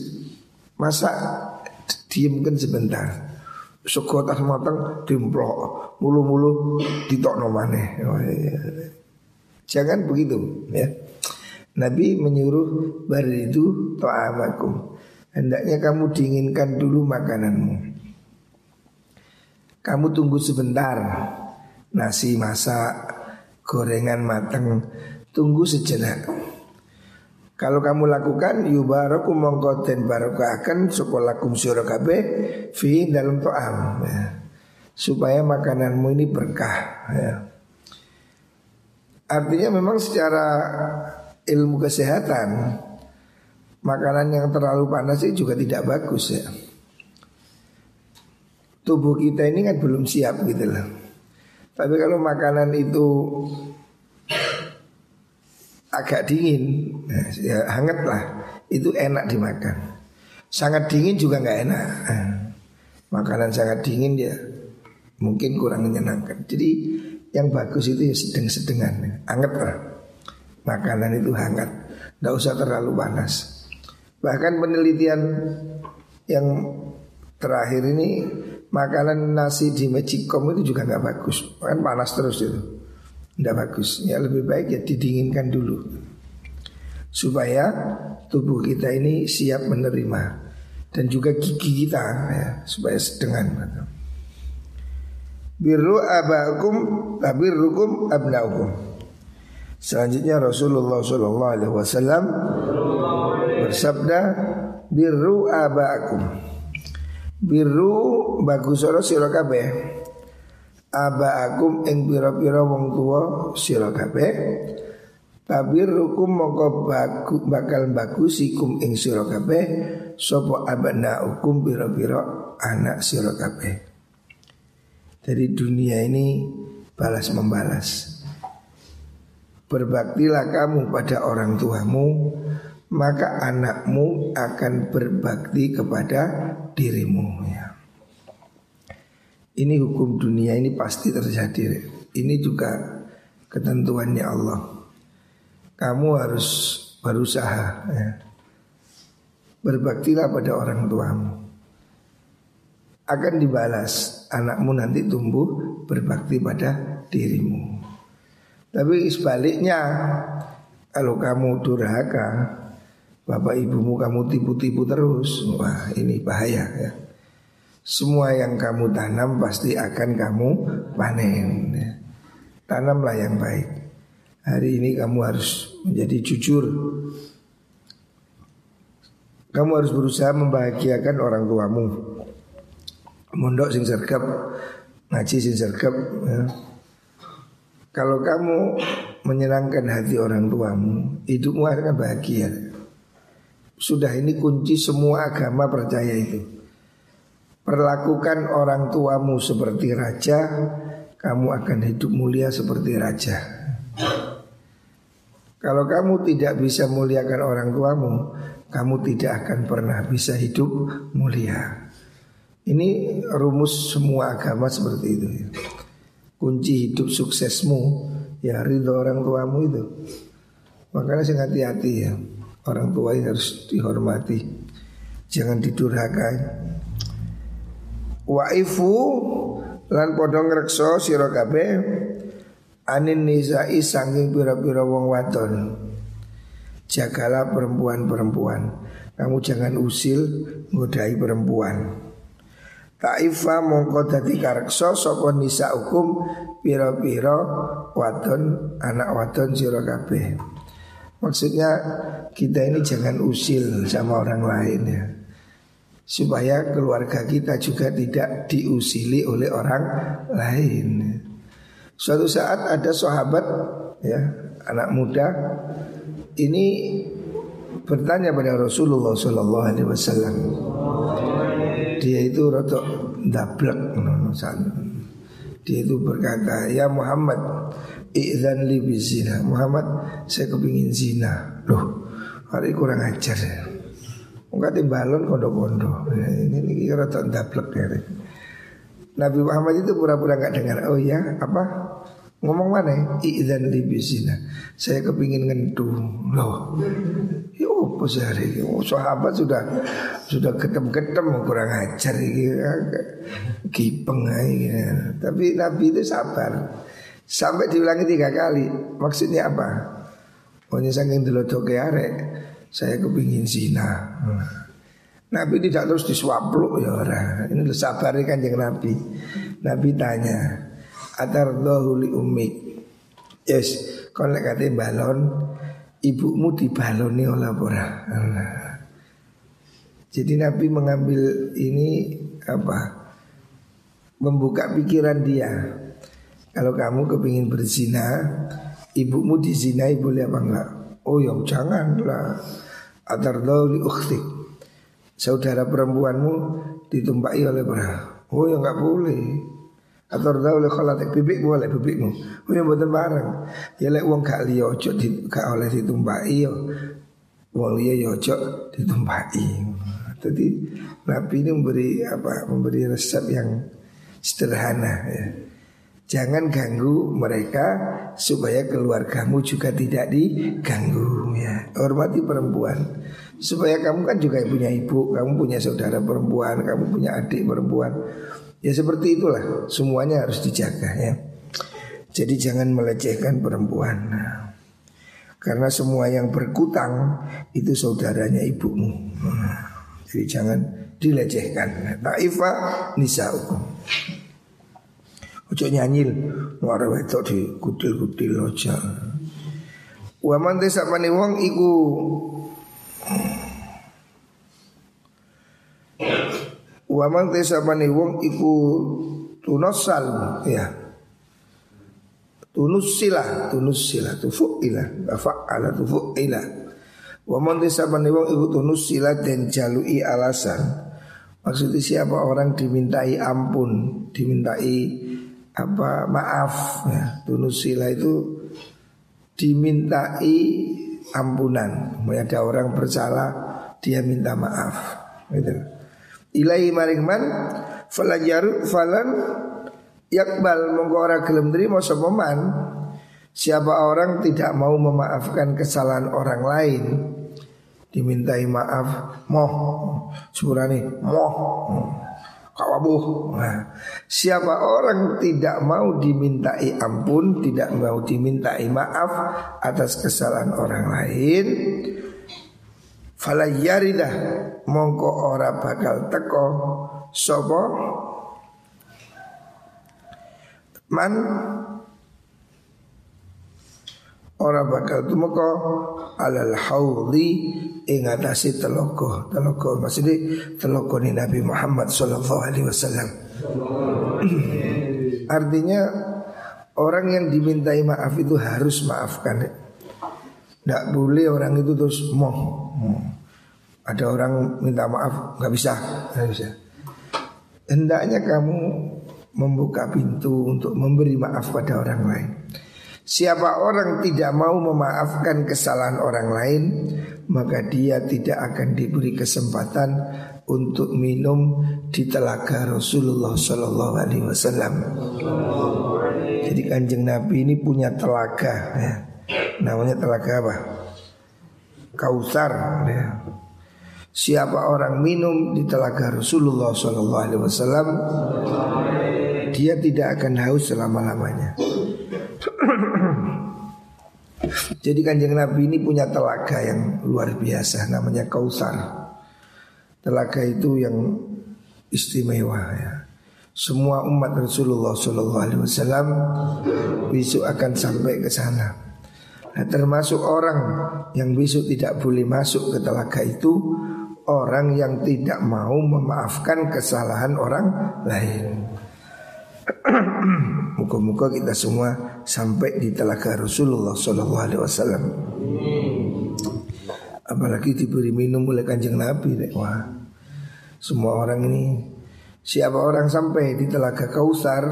masak 0.81 1.13
diamkan 2.09 2.57
sebentar. 2.57 3.05
Sego 3.85 4.21
tas 4.25 4.41
matang 4.45 5.05
dimplok, 5.05 5.97
mulu-mulu 6.01 6.81
ditokno 7.09 7.49
maneh. 7.49 8.01
Oh, 8.05 8.21
iya, 8.21 8.33
iya. 8.37 8.87
Jangan 9.69 10.05
begitu 10.09 10.37
ya. 10.73 10.89
Nabi 11.77 12.21
menyuruh 12.21 13.05
baridu 13.09 13.97
ta'amakum. 14.01 14.97
Hendaknya 15.33 15.77
kamu 15.81 16.05
dinginkan 16.13 16.77
dulu 16.77 17.05
makananmu. 17.05 17.77
Kamu 19.81 20.07
tunggu 20.13 20.37
sebentar. 20.37 20.97
Nasi 21.89 22.37
masak, 22.37 23.17
gorengan 23.65 24.21
matang, 24.21 24.85
tunggu 25.33 25.65
sejenak. 25.65 26.29
Kalau 27.59 27.83
kamu 27.83 28.07
lakukan 28.07 28.71
yubaraku 28.71 29.35
mongko 29.35 29.83
den 29.83 30.07
barokahkan 30.07 30.95
sekolakum 30.95 31.59
sira 31.59 31.83
kabeh 31.83 32.21
fi 32.71 33.11
dalam 33.11 33.43
to'am 33.43 34.05
ya. 34.07 34.23
Supaya 34.95 35.43
makananmu 35.43 36.07
ini 36.15 36.27
berkah 36.31 36.77
ya. 37.15 37.35
Artinya 39.29 39.77
memang 39.77 40.01
secara 40.01 40.47
ilmu 41.45 41.77
kesehatan 41.77 42.49
Makanan 43.79 44.33
yang 44.33 44.49
terlalu 44.51 44.89
panas 44.89 45.21
itu 45.21 45.45
juga 45.45 45.53
tidak 45.53 45.85
bagus 45.85 46.33
ya 46.33 46.49
Tubuh 48.83 49.21
kita 49.21 49.53
ini 49.53 49.69
kan 49.69 49.77
belum 49.77 50.09
siap 50.09 50.49
gitu 50.49 50.65
loh 50.65 50.89
Tapi 51.79 51.95
kalau 51.95 52.19
makanan 52.19 52.75
itu 52.75 53.07
agak 55.95 56.27
dingin 56.27 56.91
ya 57.39 57.63
hangat 57.71 58.03
lah. 58.03 58.23
Itu 58.67 58.91
enak 58.91 59.31
dimakan. 59.31 60.03
Sangat 60.51 60.91
dingin 60.91 61.15
juga 61.15 61.39
nggak 61.39 61.59
enak. 61.71 61.87
Makanan 63.15 63.55
sangat 63.55 63.87
dingin 63.87 64.19
ya 64.19 64.35
mungkin 65.23 65.55
kurang 65.55 65.87
menyenangkan. 65.87 66.43
Jadi 66.51 66.71
yang 67.31 67.55
bagus 67.55 67.95
itu 67.95 68.11
ya 68.11 68.15
sedang-sedengan. 68.19 69.23
Hangat 69.31 69.53
lah. 69.55 69.77
Makanan 70.67 71.23
itu 71.23 71.31
hangat. 71.31 71.71
Tidak 72.19 72.35
usah 72.35 72.59
terlalu 72.59 72.99
panas. 72.99 73.63
Bahkan 74.19 74.59
penelitian 74.59 75.21
yang 76.27 76.47
terakhir 77.39 77.87
ini 77.87 78.27
Makanan 78.69 79.33
nasi 79.33 79.73
di 79.73 79.89
Magicom 79.89 80.53
itu 80.53 80.73
juga 80.73 80.85
nggak 80.85 81.03
bagus. 81.03 81.57
Kan 81.57 81.81
panas 81.81 82.13
terus 82.13 82.39
itu. 82.45 82.61
Tidak 83.39 83.55
bagus. 83.57 84.05
Ya 84.05 84.21
lebih 84.21 84.45
baik 84.45 84.67
ya 84.69 84.81
didinginkan 84.85 85.49
dulu. 85.49 85.77
Supaya 87.09 87.73
tubuh 88.29 88.61
kita 88.61 88.93
ini 88.93 89.25
siap 89.25 89.65
menerima. 89.65 90.51
Dan 90.89 91.09
juga 91.09 91.37
gigi 91.37 91.85
kita 91.85 92.01
ya, 92.33 92.49
Supaya 92.65 92.97
sedengan. 93.01 93.47
Birru 95.59 95.99
abakum 95.99 96.77
tabirrukum 97.19 98.13
abnaukum. 98.13 98.69
Selanjutnya 99.79 100.43
Rasulullah 100.43 101.03
Shallallahu 101.03 101.53
Alaihi 101.55 101.73
Wasallam 101.73 102.25
bersabda 103.67 104.21
birru 104.91 105.47
abakum. 105.47 106.48
Birru 107.39 108.43
bagus 108.43 108.83
ora 108.83 108.99
sira 108.99 109.31
kabeh. 109.31 109.67
Abaakum 110.91 111.87
ing 111.87 112.11
pira-pira 112.11 112.67
wong 112.67 112.85
tua 112.99 113.21
sira 113.55 113.95
kabeh. 113.95 114.33
Tabirrukum 115.49 116.29
mongko 116.29 116.85
baku, 116.85 117.49
bakal 117.49 117.89
bagusikum 117.95 118.85
ing 118.85 118.99
sira 119.01 119.25
kabeh 119.25 119.65
sapa 120.19 120.69
abnaukum 120.69 121.65
pira-pira 121.65 122.21
anak 122.61 123.01
sira 123.01 123.33
kabeh. 123.33 123.75
Jadi 125.25 125.45
dunia 125.55 126.05
ini 126.05 126.45
balas 126.99 127.31
membalas. 127.33 128.19
Berbaktilah 129.69 130.49
kamu 130.49 130.89
pada 130.89 131.21
orang 131.25 131.61
tuamu, 131.61 132.33
maka 132.89 133.45
anakmu 133.45 134.33
akan 134.33 134.89
berbakti 134.89 135.77
kepada 135.77 136.21
dirimu. 136.73 137.45
Ya. 137.49 137.77
Ini 139.59 139.75
hukum 139.83 140.17
dunia 140.17 140.57
ini 140.57 140.73
pasti 140.73 141.13
terjadi. 141.13 141.85
Ini 142.15 142.35
juga 142.41 143.03
ketentuannya 143.53 144.25
Allah. 144.25 144.61
Kamu 145.77 146.09
harus 146.17 146.49
berusaha. 147.05 147.67
Ya. 147.93 148.09
Berbaktilah 149.61 150.31
pada 150.33 150.55
orang 150.55 150.87
tuamu 150.87 151.39
akan 153.09 153.41
dibalas 153.41 154.25
anakmu 154.29 154.77
nanti 154.77 155.09
tumbuh 155.09 155.49
berbakti 155.89 156.37
pada 156.37 157.01
dirimu. 157.09 157.81
Tapi 158.69 159.09
sebaliknya 159.09 159.81
kalau 160.93 161.17
kamu 161.17 161.65
durhaka, 161.65 162.29
bapak 163.29 163.61
ibumu 163.61 164.01
kamu 164.01 164.33
tipu-tipu 164.33 164.89
terus, 164.89 165.45
wah 165.61 165.93
ini 165.93 166.25
bahaya 166.25 166.65
ya. 166.73 166.91
Semua 167.85 168.33
yang 168.33 168.57
kamu 168.57 168.93
tanam 168.97 169.37
pasti 169.37 169.77
akan 169.77 170.17
kamu 170.17 170.49
panen. 170.97 171.49
Ya. 171.77 171.91
Tanamlah 172.65 173.17
yang 173.17 173.37
baik. 173.37 173.69
Hari 174.49 174.81
ini 174.81 174.97
kamu 174.97 175.19
harus 175.25 175.77
menjadi 175.85 176.17
jujur. 176.25 176.65
Kamu 179.53 179.71
harus 179.77 179.93
berusaha 179.93 180.33
membahagiakan 180.33 181.17
orang 181.21 181.45
tuamu 181.49 181.85
mondok 183.37 183.69
sing 183.73 183.85
sergap 183.85 184.21
ngaji 185.13 185.37
sing 185.37 185.57
sergap 185.57 185.93
ya. 186.25 186.41
Kalau 187.93 188.23
kamu 188.23 188.79
menyenangkan 189.27 189.83
hati 189.91 190.21
orang 190.21 190.47
tuamu, 190.47 191.19
hidupmu 191.27 191.67
akan 191.67 191.99
bahagia. 191.99 192.68
Sudah 193.79 194.11
ini 194.19 194.35
kunci 194.35 194.75
semua 194.75 195.31
agama 195.31 195.71
percaya 195.71 196.11
itu. 196.19 196.43
Perlakukan 197.63 198.51
orang 198.51 198.91
tuamu 198.91 199.39
seperti 199.39 199.95
raja, 199.95 200.39
kamu 201.15 201.47
akan 201.63 201.79
hidup 201.87 202.11
mulia 202.11 202.51
seperti 202.51 202.99
raja. 202.99 203.39
Kalau 205.59 205.85
kamu 205.91 206.23
tidak 206.27 206.59
bisa 206.59 206.87
muliakan 206.87 207.41
orang 207.43 207.69
tuamu, 207.75 208.13
kamu 208.71 208.95
tidak 209.03 209.45
akan 209.45 209.67
pernah 209.67 210.01
bisa 210.07 210.39
hidup 210.39 210.71
mulia. 211.15 211.91
Ini 212.69 213.21
rumus 213.37 213.91
semua 213.91 214.39
agama 214.39 214.71
seperti 214.71 215.07
itu. 215.19 215.27
Kunci 216.39 216.89
hidup 216.89 217.11
suksesmu 217.11 217.81
ya 218.39 218.63
ridho 218.63 218.95
orang 218.95 219.19
tuamu 219.25 219.59
itu. 219.67 219.83
Makanya 220.95 221.25
saya 221.27 221.51
hati-hati 221.51 221.93
ya. 222.07 222.13
Orang 222.69 222.93
tua 222.93 223.17
ini 223.17 223.33
harus 223.33 223.65
dihormati. 223.73 224.45
Jangan 225.33 225.65
didurhakai. 225.65 226.37
Waifu 228.29 228.95
lan 229.89 230.13
podong 230.13 230.53
rekso 230.53 231.01
sira 231.01 231.33
kabeh 231.33 231.69
anin 232.85 233.25
nizai 233.25 233.81
sangking 233.81 234.37
pira-pira 234.37 234.85
wong 234.85 235.09
wadon. 235.09 235.53
Jagalah 236.85 237.53
perempuan-perempuan. 237.57 238.85
Kamu 239.17 239.37
jangan 239.41 239.81
usil 239.81 240.21
ngodai 240.73 241.17
perempuan. 241.17 241.77
Taifa 242.99 243.65
mongko 243.65 244.11
dadi 244.11 244.37
kareksa 244.43 244.93
sapa 244.93 245.31
nisa 245.33 245.73
hukum 245.73 246.29
pira-pira 246.61 247.37
wadon 247.97 248.77
anak 248.81 249.09
wadon 249.17 249.57
sira 249.57 249.81
kabeh. 249.81 250.58
Maksudnya 251.19 251.71
kita 252.31 252.61
ini 252.71 252.81
jangan 252.83 253.19
usil 253.19 253.87
sama 253.91 254.23
orang 254.23 254.43
lain 254.43 254.81
ya. 254.87 255.05
Supaya 256.09 256.73
keluarga 256.73 257.27
kita 257.29 257.61
juga 257.61 257.93
tidak 257.93 258.49
diusili 258.49 259.27
oleh 259.27 259.53
orang 259.53 259.83
lain. 260.33 260.89
Suatu 261.99 262.31
saat 262.31 262.65
ada 262.79 262.91
sahabat 262.95 263.45
ya, 264.01 264.21
anak 264.71 264.89
muda 264.95 265.27
ini 266.39 266.67
bertanya 267.85 268.31
pada 268.33 268.55
Rasulullah 268.55 269.13
sallallahu 269.13 269.67
alaihi 269.75 269.89
wasallam 269.89 270.35
dia 271.99 272.21
itu 272.25 272.47
rotok 272.47 272.85
dablek 273.29 273.79
Dia 275.67 275.79
itu 275.85 276.01
berkata 276.01 276.71
Ya 276.73 276.89
Muhammad 276.89 277.37
Idzan 278.15 278.65
li 278.65 278.79
bizina 278.81 279.41
Muhammad 279.45 279.87
saya 280.31 280.49
kepingin 280.49 280.91
zina 280.93 281.63
Loh 281.69 282.09
hari 282.49 282.73
kurang 282.73 283.05
ajar 283.05 283.37
ya 283.37 283.65
Enggak 284.49 284.81
timbalon 284.81 285.29
kondo-kondo 285.29 286.09
Ini, 286.13 286.57
ini 286.65 286.73
kira 286.89 287.05
tak 287.13 287.29
daplek 287.29 287.69
ya 287.77 287.87
Nabi 289.19 289.39
Muhammad 289.45 289.85
itu 289.85 289.93
pura-pura 289.93 290.41
nggak 290.41 290.55
dengar 290.57 290.79
Oh 290.89 290.97
ya 290.97 291.21
apa 291.37 291.63
Ngomong 292.39 292.71
mana? 292.71 293.19
Idzan 293.19 293.67
li 293.67 293.83
bizina. 293.83 294.31
Saya 294.79 295.03
kepingin 295.03 295.51
ngentu. 295.51 295.91
Loh. 296.31 296.79
Ya 297.59 297.67
apa 297.67 298.05
sehari 298.07 298.63
oh, 298.63 298.79
Sahabat 298.79 299.35
sudah 299.35 299.59
sudah 300.31 300.55
ketem-ketem 300.55 301.27
kurang 301.43 301.67
ajar 301.67 302.15
Kipeng 303.75 304.23
aja. 304.31 304.79
Tapi 305.19 305.59
Nabi 305.59 305.85
itu 305.91 306.03
sabar. 306.07 306.87
Sampai 307.29 307.69
diulangi 307.69 308.09
tiga 308.09 308.33
kali. 308.33 308.65
Maksudnya 308.97 309.53
apa? 309.53 309.69
Pokoknya 310.65 310.89
saking 310.89 311.29
dulu 311.29 311.45
doke 311.45 311.77
arek. 311.77 312.15
Saya 312.73 312.97
kepingin 312.97 313.45
zina. 313.45 314.17
Nabi 315.29 315.61
tidak 315.61 315.93
terus 315.93 316.09
disuapluk 316.09 316.81
ya 316.81 316.89
orang. 316.89 317.53
Ini 317.53 317.69
sabar 317.77 318.17
kan 318.25 318.41
yang 318.41 318.57
Nabi. 318.57 318.97
Nabi 319.61 319.89
tanya, 319.93 320.69
atardahu 321.19 321.91
li 322.01 322.09
ummi 322.09 322.47
yes 323.49 323.69
lek 324.15 324.43
kate 324.45 324.71
balon 324.71 325.19
ibumu 326.05 326.55
dibaloni 326.55 327.25
oleh 327.27 327.51
ora 327.51 327.87
jadi 330.09 330.33
Nabi 330.37 330.67
mengambil 330.71 331.53
ini 331.59 332.19
apa 332.47 332.79
membuka 334.21 334.75
pikiran 334.75 335.23
dia 335.23 335.51
kalau 336.59 336.75
kamu 336.75 337.07
kepingin 337.07 337.47
berzina 337.47 338.19
ibumu 338.99 339.39
dizinai 339.39 339.95
boleh 340.03 340.27
apa 340.27 340.39
enggak 340.43 340.69
oh 341.07 341.23
ya 341.23 341.31
janganlah 341.47 342.43
atardahu 343.07 343.79
li 343.79 343.81
ukhtik 343.87 344.23
saudara 345.15 345.63
perempuanmu 345.71 346.35
ditumpai 346.91 347.47
oleh 347.47 347.63
berapa 347.63 348.27
oh 348.35 348.51
ya 348.51 348.59
enggak 348.59 348.75
boleh 348.83 349.23
atau 350.09 350.33
tahu 350.41 350.57
oleh 350.65 350.73
kholatek 350.73 351.13
bibik 351.13 351.45
boleh 351.45 351.69
bibikmu. 351.69 352.11
Oh 352.49 352.53
buatan 352.65 352.89
bareng. 352.89 353.29
Ya 353.77 353.93
lek 353.93 354.09
uang 354.09 354.25
gak 354.25 354.49
liya 354.49 354.65
ojo 354.73 354.97
gak 355.29 355.47
oleh 355.53 355.69
ditumpaki 355.69 356.49
yo. 356.49 356.53
Wong 357.53 357.73
liya 357.77 358.09
yo 358.09 358.17
ojo 358.17 358.35
ditumpaki. 358.73 359.69
Jadi 360.17 360.47
Nabi 361.05 361.37
ini 361.45 361.51
memberi 361.53 361.89
apa? 362.09 362.49
Memberi 362.49 362.89
resep 362.89 363.21
yang 363.29 363.69
sederhana 364.25 364.95
ya. 365.13 365.25
Jangan 366.09 366.49
ganggu 366.49 367.13
mereka 367.13 367.67
supaya 368.17 368.65
keluargamu 368.65 369.45
juga 369.45 369.69
tidak 369.69 370.09
diganggu 370.09 371.37
ya. 371.37 371.69
Hormati 371.77 372.25
perempuan. 372.25 373.05
Supaya 373.37 373.77
kamu 373.77 374.09
kan 374.09 374.17
juga 374.17 374.41
punya 374.49 374.73
ibu, 374.73 375.13
kamu 375.13 375.37
punya 375.37 375.61
saudara 375.61 376.01
perempuan, 376.01 376.65
kamu 376.65 376.85
punya 376.89 377.13
adik 377.13 377.45
perempuan. 377.45 377.93
Ya 378.65 378.73
seperti 378.73 379.21
itulah 379.21 379.69
semuanya 379.69 380.25
harus 380.25 380.41
dijaga 380.41 380.91
ya. 380.97 381.13
Jadi 382.09 382.35
jangan 382.41 382.73
melecehkan 382.73 383.45
perempuan. 383.45 384.09
Karena 385.39 385.69
semua 385.69 386.09
yang 386.09 386.33
berkutang 386.33 387.21
itu 387.53 387.77
saudaranya 387.77 388.41
ibumu. 388.49 389.13
Jadi 390.09 390.25
jangan 390.25 390.59
dilecehkan. 390.97 392.01
Taifa 392.01 392.51
nisaukum. 392.97 393.61
Ojo 395.49 395.65
nyanyil 395.65 396.13
nuara 396.61 396.85
wedok 396.93 397.25
di 397.25 397.57
kutil-kutil 397.57 398.37
aja. 398.45 398.77
Wa 400.21 400.37
man 400.37 400.61
desapane 400.61 401.09
wong 401.09 401.41
iku 401.41 401.71
Wa 406.89 407.07
man 407.09 407.33
tesapane 407.33 407.89
wong 407.89 408.21
iku 408.21 408.55
tunosal 409.41 410.05
ya. 410.45 410.69
Tunusila, 412.53 413.55
tunusila, 413.55 414.19
tufuila, 414.19 414.83
fa'ala 415.15 415.73
tufuila. 415.73 416.43
Wa 417.25 417.39
man 417.41 417.63
tesapane 417.63 418.13
wong 418.13 418.29
iku 418.29 418.45
tunusila 418.53 419.17
dan 419.25 419.49
jalui 419.49 420.05
alasan. 420.05 420.91
Maksudnya 421.41 421.81
siapa 421.81 422.19
orang 422.19 422.53
dimintai 422.53 423.17
ampun, 423.17 424.05
dimintai 424.13 425.08
apa 425.59 426.07
maaf 426.07 426.55
ya. 426.87 427.05
Tunusila 427.27 427.91
itu 427.91 428.47
dimintai 429.35 430.39
ampunan. 431.11 431.99
Ada 432.07 432.39
orang 432.47 432.79
bersalah, 432.79 433.31
dia 433.83 433.99
minta 434.07 434.39
maaf. 434.39 434.77
Gitu 435.35 435.79
ilai 436.37 436.69
maring 436.69 437.03
man 437.03 437.23
falajaru 437.89 438.69
falan 438.69 439.09
yakbal 440.13 440.77
mongko 440.77 440.97
ora 440.97 441.19
gelem 441.25 441.49
nrimo 441.53 441.81
sapa 441.81 442.09
siapa 443.33 443.73
orang 443.87 444.21
tidak 444.21 444.53
mau 444.53 444.75
memaafkan 444.77 445.57
kesalahan 445.57 446.11
orang 446.11 446.43
lain 446.43 446.85
dimintai 447.89 448.45
maaf 448.45 449.25
moh 449.33 449.53
sepurane 450.35 451.01
moh 451.01 451.35
kawabuh 452.59 453.39
nah, 453.39 453.71
siapa 454.11 454.51
orang 454.51 455.23
tidak 455.23 455.63
mau 455.63 456.03
dimintai 456.03 456.75
ampun 456.75 457.39
tidak 457.39 457.71
mau 457.71 458.03
dimintai 458.03 458.67
maaf 458.67 459.13
atas 459.63 460.03
kesalahan 460.03 460.51
orang 460.59 460.85
lain 460.91 461.47
Fala 463.19 463.51
yaridah 463.51 464.15
mongko 464.71 465.11
ora 465.35 465.59
bakal 465.59 466.07
teko. 466.07 466.47
Sobo 467.11 467.63
man 470.95 471.13
ora 474.39 474.63
bakal 474.71 475.11
tumeka 475.11 475.51
alal 476.15 476.55
haudhi 476.55 477.29
ing 477.89 478.05
atase 478.05 478.61
teloko 478.61 479.33
teloko 479.33 479.81
maksudnya 479.81 480.15
teloko 480.61 481.01
ni 481.01 481.17
Nabi 481.17 481.41
Muhammad 481.41 481.89
sallallahu 481.89 482.41
alaihi 482.45 482.69
wasallam 482.69 483.09
artinya 485.37 485.81
orang 486.77 487.07
yang 487.11 487.25
dimintai 487.33 487.81
maaf 487.83 488.13
itu 488.21 488.37
harus 488.37 488.85
maafkan 488.85 489.69
tidak 490.69 490.93
boleh 490.93 491.33
orang 491.33 491.65
itu 491.65 491.73
terus 491.73 492.13
mau. 492.13 492.69
Ada 493.89 494.05
orang 494.05 494.61
minta 494.61 494.85
maaf 494.85 495.41
nggak 495.41 495.53
bisa, 495.57 495.73
nggak 496.13 496.29
bisa. 496.29 496.45
Hendaknya 497.73 498.21
kamu 498.21 498.59
membuka 499.33 499.89
pintu 499.89 500.53
untuk 500.53 500.77
memberi 500.77 501.17
maaf 501.17 501.49
pada 501.57 501.73
orang 501.73 502.01
lain. 502.05 502.29
Siapa 503.09 503.65
orang 503.65 504.05
tidak 504.05 504.37
mau 504.37 504.61
memaafkan 504.61 505.49
kesalahan 505.49 505.97
orang 505.97 506.29
lain, 506.29 506.63
maka 507.33 507.65
dia 507.65 508.05
tidak 508.05 508.37
akan 508.53 508.77
diberi 508.77 509.17
kesempatan 509.17 509.97
untuk 510.45 510.93
minum 510.93 511.65
di 511.89 512.05
telaga 512.05 512.69
Rasulullah 512.69 513.33
Shallallahu 513.33 513.95
Alaihi 513.97 514.25
Wasallam. 514.29 514.75
Jadi 516.53 516.61
kanjeng 516.69 517.09
Nabi 517.09 517.49
ini 517.49 517.57
punya 517.57 517.97
telaga. 517.97 518.77
Ya. 518.77 518.95
Namanya 519.65 519.97
telaga 519.97 520.33
apa? 520.45 520.55
Kausar 521.97 522.53
ya. 522.93 523.25
Siapa 524.13 524.69
orang 524.69 525.01
minum 525.01 525.57
di 525.57 525.65
telaga 525.65 526.13
Rasulullah 526.13 526.77
Sallallahu 526.77 527.23
Alaihi 527.23 527.41
Wasallam 527.45 527.87
Dia 529.55 529.79
tidak 529.79 530.19
akan 530.19 530.35
haus 530.43 530.75
selama-lamanya 530.75 531.55
Jadi 534.85 535.01
kanjeng 535.03 535.35
Nabi 535.35 535.67
ini 535.67 535.83
punya 535.83 536.07
telaga 536.07 536.63
yang 536.63 537.03
luar 537.03 537.35
biasa 537.35 537.91
Namanya 537.91 538.31
Kausar 538.31 538.77
Telaga 539.99 540.47
itu 540.47 540.79
yang 540.79 540.95
istimewa 541.91 542.63
ya 542.79 543.09
semua 543.59 544.07
umat 544.07 544.39
Rasulullah 544.39 544.95
Sallallahu 544.95 545.43
Alaihi 545.43 545.59
Wasallam 545.67 546.07
besok 547.11 547.43
akan 547.43 547.75
sampai 547.75 548.23
ke 548.23 548.31
sana. 548.31 548.71
Nah, 549.51 549.67
termasuk 549.67 550.23
orang 550.23 550.59
yang 551.19 551.35
besok 551.35 551.67
tidak 551.67 551.99
boleh 551.99 552.23
masuk 552.23 552.71
ke 552.71 552.79
telaga 552.79 553.19
itu 553.27 553.51
orang 554.31 554.79
yang 554.79 555.03
tidak 555.03 555.43
mau 555.43 555.75
memaafkan 555.75 556.71
kesalahan 556.71 557.35
orang 557.35 557.67
lain. 558.07 558.47
Muka-muka 560.79 561.27
kita 561.27 561.51
semua 561.51 562.18
sampai 562.29 562.77
di 562.77 562.93
telaga 562.93 563.41
Rasulullah 563.41 563.97
Sallallahu 563.97 564.45
Alaihi 564.45 564.61
Wasallam. 564.61 565.03
Apalagi 567.25 567.73
diberi 567.73 568.13
minum 568.13 568.45
oleh 568.45 568.69
kanjeng 568.69 569.01
Nabi, 569.01 569.49
wah 569.57 569.89
semua 570.77 571.25
orang 571.25 571.41
ini 571.49 571.65
siapa 572.45 572.77
orang 572.77 573.09
sampai 573.09 573.57
di 573.57 573.65
telaga 573.65 574.13
Kausar 574.13 574.65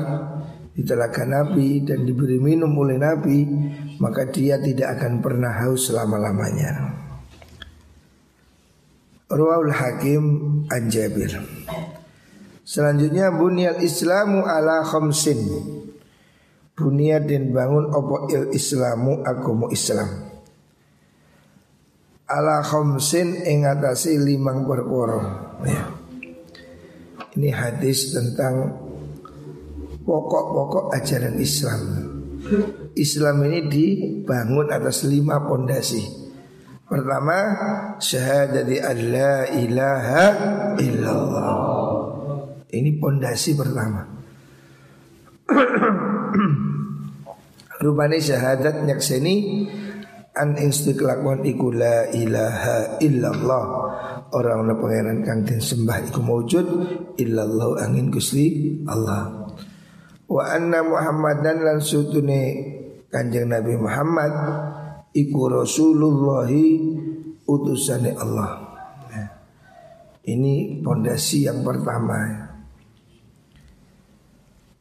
di 0.77 0.85
telaga 0.85 1.25
Nabi 1.25 1.81
dan 1.81 2.05
diberi 2.05 2.37
minum 2.37 2.69
oleh 2.77 3.01
Nabi, 3.01 3.49
maka 3.97 4.29
dia 4.29 4.61
tidak 4.61 5.01
akan 5.01 5.25
pernah 5.25 5.57
haus 5.65 5.89
selama-lamanya. 5.89 6.93
Ruwal 9.33 9.73
Hakim 9.73 10.25
An 10.69 10.93
Jabir. 10.93 11.33
Selanjutnya 12.61 13.33
bunyal 13.33 13.81
Islamu 13.81 14.45
ala 14.45 14.85
khamsin. 14.85 15.41
Bunyat 16.77 17.25
dan 17.25 17.57
bangun 17.57 17.89
opo 17.89 18.29
il 18.29 18.53
Islamu 18.53 19.25
agama 19.25 19.73
Islam. 19.73 20.29
Ala 22.29 22.61
khamsin 22.61 23.49
ing 23.49 23.65
atase 23.65 24.13
limang 24.21 24.69
perkara. 24.69 25.21
Ya. 25.65 25.89
Ini 27.33 27.49
hadis 27.49 28.13
tentang 28.13 28.77
pokok-pokok 30.05 30.93
ajaran 30.93 31.41
Islam. 31.41 31.83
Islam 32.93 33.37
ini 33.49 33.61
dibangun 33.73 34.69
atas 34.69 35.09
lima 35.09 35.49
pondasi. 35.49 36.29
Pertama, 36.85 37.37
syahadati 37.99 38.77
alla 38.85 39.49
ilaha 39.49 40.25
illallah. 40.77 41.57
Ini 42.69 43.01
pondasi 43.01 43.57
pertama. 43.57 44.05
Rupanya 47.77 48.17
syahadat 48.17 48.89
nyakseni 48.89 49.69
an 50.37 50.57
instik 50.61 51.01
kelakuan 51.01 51.45
iku 51.45 51.73
la 51.73 52.09
ilaha 52.13 53.01
illallah 53.01 53.65
orang 54.33 54.69
na 54.69 54.75
pangeran 54.77 55.25
kang 55.25 55.45
den 55.49 55.61
sembah 55.61 56.13
iku 56.13 56.21
maujud 56.21 56.67
illallah 57.17 57.81
angin 57.81 58.13
Gusti 58.13 58.77
Allah 58.85 59.49
wa 60.29 60.43
anna 60.45 60.85
Muhammadan 60.85 61.65
lan 61.65 61.79
sutune 61.81 62.77
Kanjeng 63.09 63.49
Nabi 63.49 63.81
Muhammad 63.81 64.33
iku 65.17 65.49
Rasulullah 65.49 66.51
utusane 67.47 68.13
Allah. 68.13 68.51
Nah, 69.09 69.29
ini 70.29 70.83
pondasi 70.83 71.49
yang 71.49 71.63
pertama. 71.63 72.46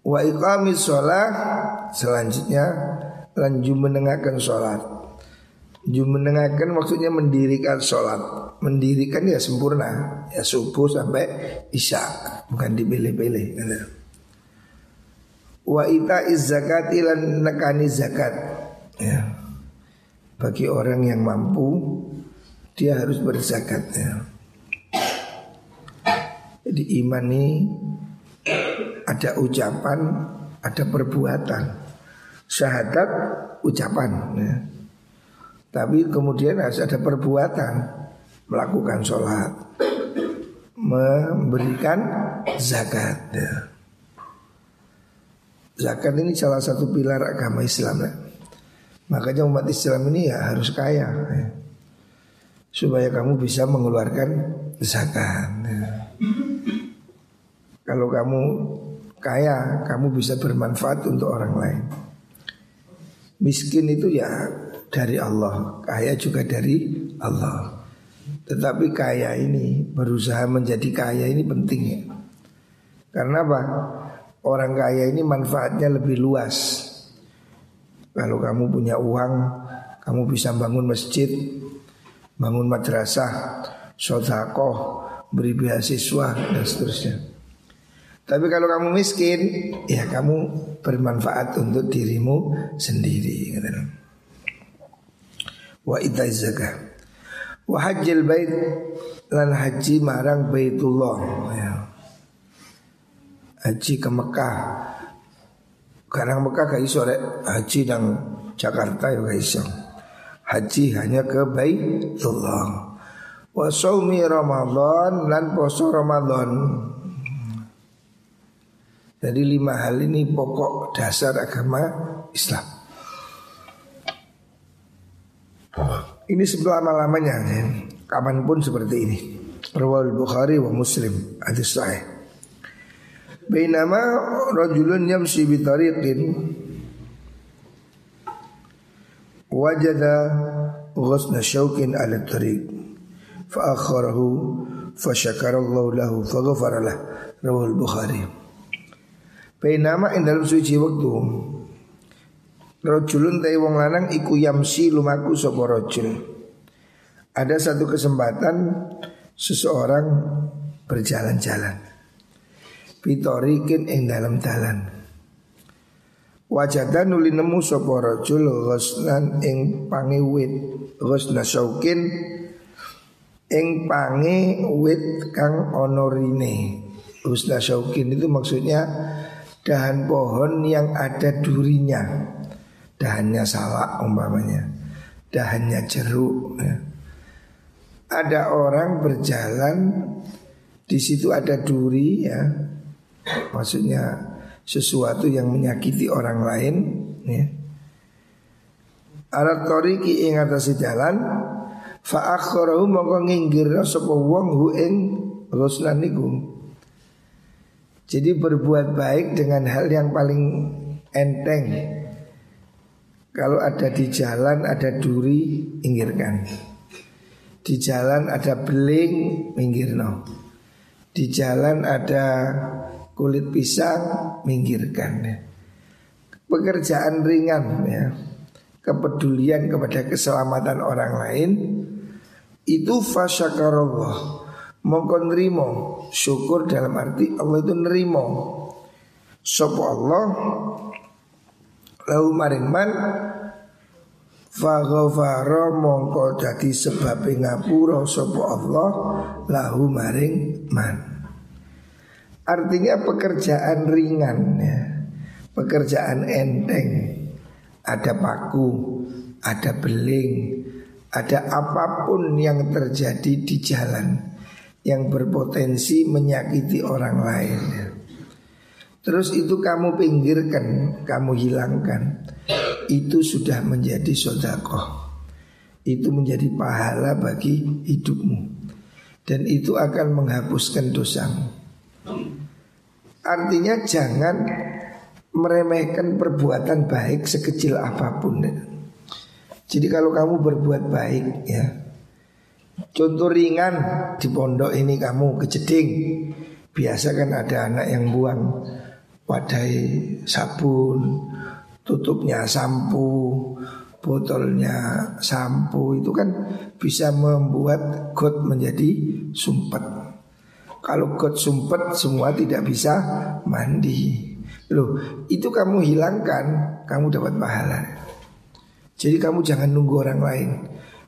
Wa 0.06 0.22
iqamis 0.22 0.86
sholat 0.86 1.34
selanjutnya 1.98 2.66
lanjut 3.34 3.74
menengahkan 3.74 4.38
sholat. 4.38 4.82
menengahkan 5.86 6.74
maksudnya 6.74 7.14
mendirikan 7.14 7.78
sholat 7.78 8.18
Mendirikan 8.58 9.22
ya 9.30 9.38
sempurna 9.38 10.26
Ya 10.34 10.42
subuh 10.42 10.90
sampai 10.90 11.30
isya 11.70 12.02
Bukan 12.50 12.74
dipilih-pilih 12.74 13.54
Wa 15.66 15.90
ita 15.90 16.30
zakati 16.38 17.02
lan 17.02 17.42
nekani 17.42 17.90
zakat. 17.90 18.34
Ya. 19.02 19.34
Bagi 20.38 20.70
orang 20.70 21.10
yang 21.10 21.26
mampu 21.26 21.82
dia 22.78 23.02
harus 23.02 23.18
berzakat 23.18 23.90
ya. 23.98 24.14
Jadi 26.66 27.02
iman 27.02 27.26
ini 27.34 27.46
ada 29.06 29.38
ucapan, 29.38 30.00
ada 30.62 30.84
perbuatan. 30.86 31.64
Syahadat 32.46 33.10
ucapan 33.66 34.12
ya. 34.38 34.56
Tapi 35.74 36.08
kemudian 36.08 36.62
harus 36.62 36.80
ada 36.80 36.96
perbuatan 36.96 37.74
Melakukan 38.46 39.02
sholat 39.02 39.52
Memberikan 40.78 42.00
zakat 42.62 43.34
ya. 43.34 43.54
Zakat 45.76 46.14
ini 46.22 46.38
salah 46.38 46.62
satu 46.62 46.94
pilar 46.94 47.20
agama 47.20 47.66
Islam 47.66 48.06
ya. 48.06 48.12
Makanya 49.10 49.44
umat 49.50 49.66
Islam 49.66 50.14
ini 50.14 50.30
ya 50.30 50.54
harus 50.54 50.70
kaya 50.70 51.10
ya. 51.10 51.48
Supaya 52.70 53.10
kamu 53.10 53.42
bisa 53.42 53.66
mengeluarkan 53.66 54.30
zakat 54.78 55.50
ya. 55.66 55.84
Kalau 57.88 58.08
kamu 58.12 58.42
kaya 59.26 59.82
Kamu 59.90 60.14
bisa 60.14 60.38
bermanfaat 60.38 61.10
untuk 61.10 61.34
orang 61.34 61.54
lain 61.58 61.82
Miskin 63.42 63.90
itu 63.90 64.14
ya 64.14 64.30
dari 64.94 65.18
Allah 65.18 65.82
Kaya 65.82 66.14
juga 66.14 66.46
dari 66.46 66.94
Allah 67.18 67.82
Tetapi 68.46 68.94
kaya 68.94 69.34
ini 69.34 69.82
Berusaha 69.82 70.46
menjadi 70.46 70.90
kaya 70.94 71.26
ini 71.26 71.42
penting 71.42 71.82
ya 71.82 72.00
Karena 73.10 73.42
apa? 73.42 73.62
orang 74.46 74.78
kaya 74.78 75.10
ini 75.10 75.26
manfaatnya 75.26 75.90
lebih 75.90 76.22
luas. 76.22 76.88
Kalau 78.16 78.40
kamu 78.40 78.72
punya 78.72 78.96
uang, 78.96 79.34
kamu 80.06 80.22
bisa 80.30 80.56
bangun 80.56 80.88
masjid, 80.88 81.28
bangun 82.40 82.70
madrasah, 82.72 83.60
sodakoh, 84.00 85.04
beri 85.36 85.52
beasiswa 85.52 86.32
dan 86.32 86.64
seterusnya. 86.64 87.35
Tapi 88.26 88.46
kalau 88.50 88.66
kamu 88.66 88.90
miskin, 88.98 89.40
ya 89.86 90.10
kamu 90.10 90.38
bermanfaat 90.82 91.62
untuk 91.62 91.94
dirimu 91.94 92.58
sendiri. 92.82 93.54
Wa 95.86 96.02
zakah. 96.34 96.98
Wa 97.70 97.78
hajjil 97.82 98.26
bait 98.26 98.50
lan 99.30 99.50
haji 99.54 100.02
marang 100.02 100.50
baitullah. 100.50 101.18
Ya 101.54 101.96
haji 103.66 103.94
ke 103.98 104.10
Mekah. 104.14 104.58
Karena 106.06 106.38
Mekah 106.38 106.66
gak 106.70 106.84
iso 106.86 107.02
rek 107.02 107.20
haji 107.44 107.82
dan 107.84 108.02
Jakarta 108.56 109.10
ya 109.10 109.20
gak 109.20 109.40
iso. 109.42 109.62
Haji 110.46 110.94
hanya 110.94 111.26
ke 111.26 111.42
Baitullah. 111.50 112.94
Wa 113.50 113.68
saumi 113.74 114.22
Ramadan 114.22 115.26
lan 115.26 115.58
poso 115.58 115.90
Ramadan. 115.90 116.50
Jadi 119.20 119.42
lima 119.42 119.80
hal 119.80 120.00
ini 120.04 120.28
pokok 120.28 120.94
dasar 120.94 121.34
agama 121.40 121.82
Islam. 122.36 122.66
Ini 126.26 126.44
selama-lamanya 126.46 127.36
ya. 127.46 127.62
Kapan 128.06 128.46
pun 128.46 128.62
seperti 128.62 128.96
ini. 129.02 129.18
Rawal 129.76 130.14
Bukhari 130.14 130.62
wa 130.62 130.72
Muslim 130.72 131.42
hadis 131.42 131.74
sahih. 131.74 132.02
Bainama 133.46 134.02
rajulun 134.54 135.06
yamsi 135.06 135.46
bi 135.46 135.62
tariqin 135.62 136.20
wajada 139.54 140.16
ghusna 140.98 141.40
syaukin 141.46 141.94
ala 141.94 142.26
tariq 142.26 142.66
fa 143.46 143.78
akharahu 143.78 144.26
fa 144.98 145.14
syakara 145.14 145.62
Allah 145.62 145.86
lahu 145.94 146.26
fa 146.26 146.42
ghafara 146.42 146.80
lah 146.82 146.98
rawal 147.46 147.78
Bukhari 147.78 148.45
Bainama 149.60 150.12
ing 150.14 150.28
dalam 150.28 150.44
suci 150.44 150.76
waktu 150.76 151.10
Rajulun 152.86 153.42
ta'i 153.42 153.58
wong 153.58 153.82
lanang 153.82 154.14
iku 154.14 154.38
yamsi 154.38 154.94
lumaku 154.94 155.34
sapa 155.34 155.58
rajul. 155.66 156.22
Ada 157.34 157.58
satu 157.58 157.90
kesempatan 157.90 158.56
seseorang 159.34 160.06
berjalan-jalan. 160.86 161.82
Pitorikin 163.02 163.90
ing 163.90 164.06
dalam 164.06 164.38
dalan. 164.38 164.86
Wajadan 166.46 167.10
nuli 167.10 167.34
nemu 167.34 167.58
rajul 167.82 168.46
ghusnan 168.70 169.42
ing 169.42 169.90
pange 169.90 170.22
wit 170.22 170.54
ghusna 171.02 171.42
syaukin 171.42 172.06
ing 173.50 173.90
pange 173.90 174.62
wit 174.78 175.34
kang 175.34 175.74
ana 175.74 176.06
rine. 176.06 176.86
Ghusna 177.26 177.58
syaukin 177.58 178.14
itu 178.14 178.30
maksudnya 178.30 178.86
dahan 179.66 180.06
pohon 180.06 180.62
yang 180.62 180.94
ada 180.94 181.42
durinya 181.42 182.06
dahannya 183.02 183.44
salak 183.44 184.00
umpamanya 184.06 184.62
dahannya 185.34 185.84
jeruk 185.90 186.56
ya. 186.62 186.76
ada 188.14 188.54
orang 188.54 189.02
berjalan 189.02 189.78
di 190.86 191.02
situ 191.02 191.34
ada 191.34 191.58
duri 191.66 192.30
ya 192.30 192.66
Maksudnya 193.26 194.22
sesuatu 194.66 195.26
yang 195.26 195.50
menyakiti 195.50 196.10
orang 196.10 196.46
lain 196.46 196.76
ya. 197.26 197.46
Alat 199.36 199.68
toriki 199.68 200.30
ing 200.30 200.40
atase 200.40 200.78
jalan 200.80 201.20
fa 202.06 202.38
akharahu 202.40 202.88
mongko 202.88 203.18
nginggirna 203.28 203.84
sapa 203.84 204.14
wong 204.14 204.48
hu. 204.56 204.68
Jadi 208.06 208.38
berbuat 208.38 208.94
baik 208.94 209.34
dengan 209.34 209.66
hal 209.66 209.90
yang 209.90 210.14
paling 210.14 210.44
enteng. 211.10 211.66
Kalau 213.36 213.60
ada 213.60 213.92
di 213.92 214.06
jalan 214.14 214.64
ada 214.64 214.96
duri, 215.02 215.66
inggirkan. 215.84 216.46
Di 217.66 217.76
jalan 217.82 218.30
ada 218.30 218.62
beling, 218.62 219.14
minggirno. 219.58 220.24
Di 221.12 221.28
jalan 221.34 221.82
ada 221.84 222.26
kulit 223.18 223.50
pisang 223.50 224.40
minggirkan 224.46 225.46
pekerjaan 226.50 227.26
ringan 227.26 227.66
ya, 227.86 228.06
kepedulian 228.82 229.68
kepada 229.70 230.06
keselamatan 230.06 230.80
orang 230.82 231.14
lain 231.20 231.50
itu 232.66 232.96
fasyakarallah 233.02 234.45
mongko 234.86 235.34
nrimo 235.34 235.68
syukur 236.14 236.70
dalam 236.70 236.94
arti 236.94 237.34
Allah 237.42 237.58
itu 237.66 237.74
nerimo 237.74 238.26
sapa 239.42 239.82
Allah 239.82 240.26
lau 242.06 242.26
maring 242.30 242.68
man 242.70 242.92
Faghfara 244.56 245.68
mongko 245.76 246.40
dadi 246.40 246.72
sebab 246.72 247.28
ngapura 247.28 248.08
sapa 248.08 248.40
Allah 248.40 248.90
lahu 249.52 249.92
maring 249.92 250.64
man. 250.72 251.28
Artinya 252.48 253.04
pekerjaan 253.04 253.84
ringan 253.92 254.40
ya. 254.56 254.80
Pekerjaan 255.52 256.24
enteng. 256.24 256.90
Ada 257.84 258.16
paku, 258.16 259.04
ada 259.44 259.76
beling, 259.76 260.64
ada 261.12 261.52
apa 261.52 262.08
pun 262.08 262.40
yang 262.40 262.72
terjadi 262.72 263.34
di 263.44 263.60
jalan 263.60 264.35
yang 264.86 265.10
berpotensi 265.10 266.06
menyakiti 266.06 266.86
orang 266.86 267.18
lain. 267.26 267.62
Terus 269.02 269.34
itu 269.34 269.58
kamu 269.58 269.98
pinggirkan, 269.98 270.66
kamu 271.06 271.34
hilangkan 271.38 272.26
itu 272.86 273.26
sudah 273.26 273.66
menjadi 273.66 274.14
sodakoh 274.14 275.10
Itu 275.86 276.10
menjadi 276.10 276.50
pahala 276.54 277.18
bagi 277.18 277.62
hidupmu. 277.62 278.66
Dan 279.26 279.46
itu 279.50 279.78
akan 279.78 280.22
menghapuskan 280.22 280.94
dosamu. 280.94 281.50
Artinya 283.26 283.82
jangan 283.86 284.46
meremehkan 285.34 286.18
perbuatan 286.18 286.90
baik 286.90 287.26
sekecil 287.26 287.78
apa 287.78 288.18
pun. 288.18 288.42
Jadi 289.66 289.88
kalau 289.90 290.14
kamu 290.14 290.42
berbuat 290.42 290.84
baik 290.90 291.26
ya 291.50 291.85
Contoh 292.76 293.32
ringan 293.32 293.76
di 294.20 294.28
pondok 294.32 294.76
ini 294.76 295.00
kamu 295.00 295.40
kejeding 295.40 295.90
Biasa 296.76 297.16
kan 297.16 297.32
ada 297.32 297.72
anak 297.72 297.88
yang 297.88 298.12
buang 298.12 298.52
wadai 299.24 299.80
sabun 300.28 301.24
tutupnya 301.88 302.44
sampo, 302.44 303.56
botolnya 304.04 305.08
sampo 305.24 305.96
itu 305.96 306.12
kan 306.12 306.28
bisa 306.76 307.16
membuat 307.16 308.12
got 308.12 308.44
menjadi 308.44 308.92
sumpet. 309.32 309.80
Kalau 310.84 311.16
got 311.16 311.40
sumpet 311.40 311.96
semua 311.96 312.36
tidak 312.36 312.68
bisa 312.68 313.00
mandi. 313.48 314.36
Loh, 314.76 315.00
itu 315.32 315.48
kamu 315.48 315.80
hilangkan, 315.80 316.46
kamu 316.84 317.08
dapat 317.08 317.40
pahala. 317.40 317.80
Jadi 319.00 319.16
kamu 319.16 319.46
jangan 319.48 319.72
nunggu 319.72 319.96
orang 319.96 320.20
lain. 320.20 320.50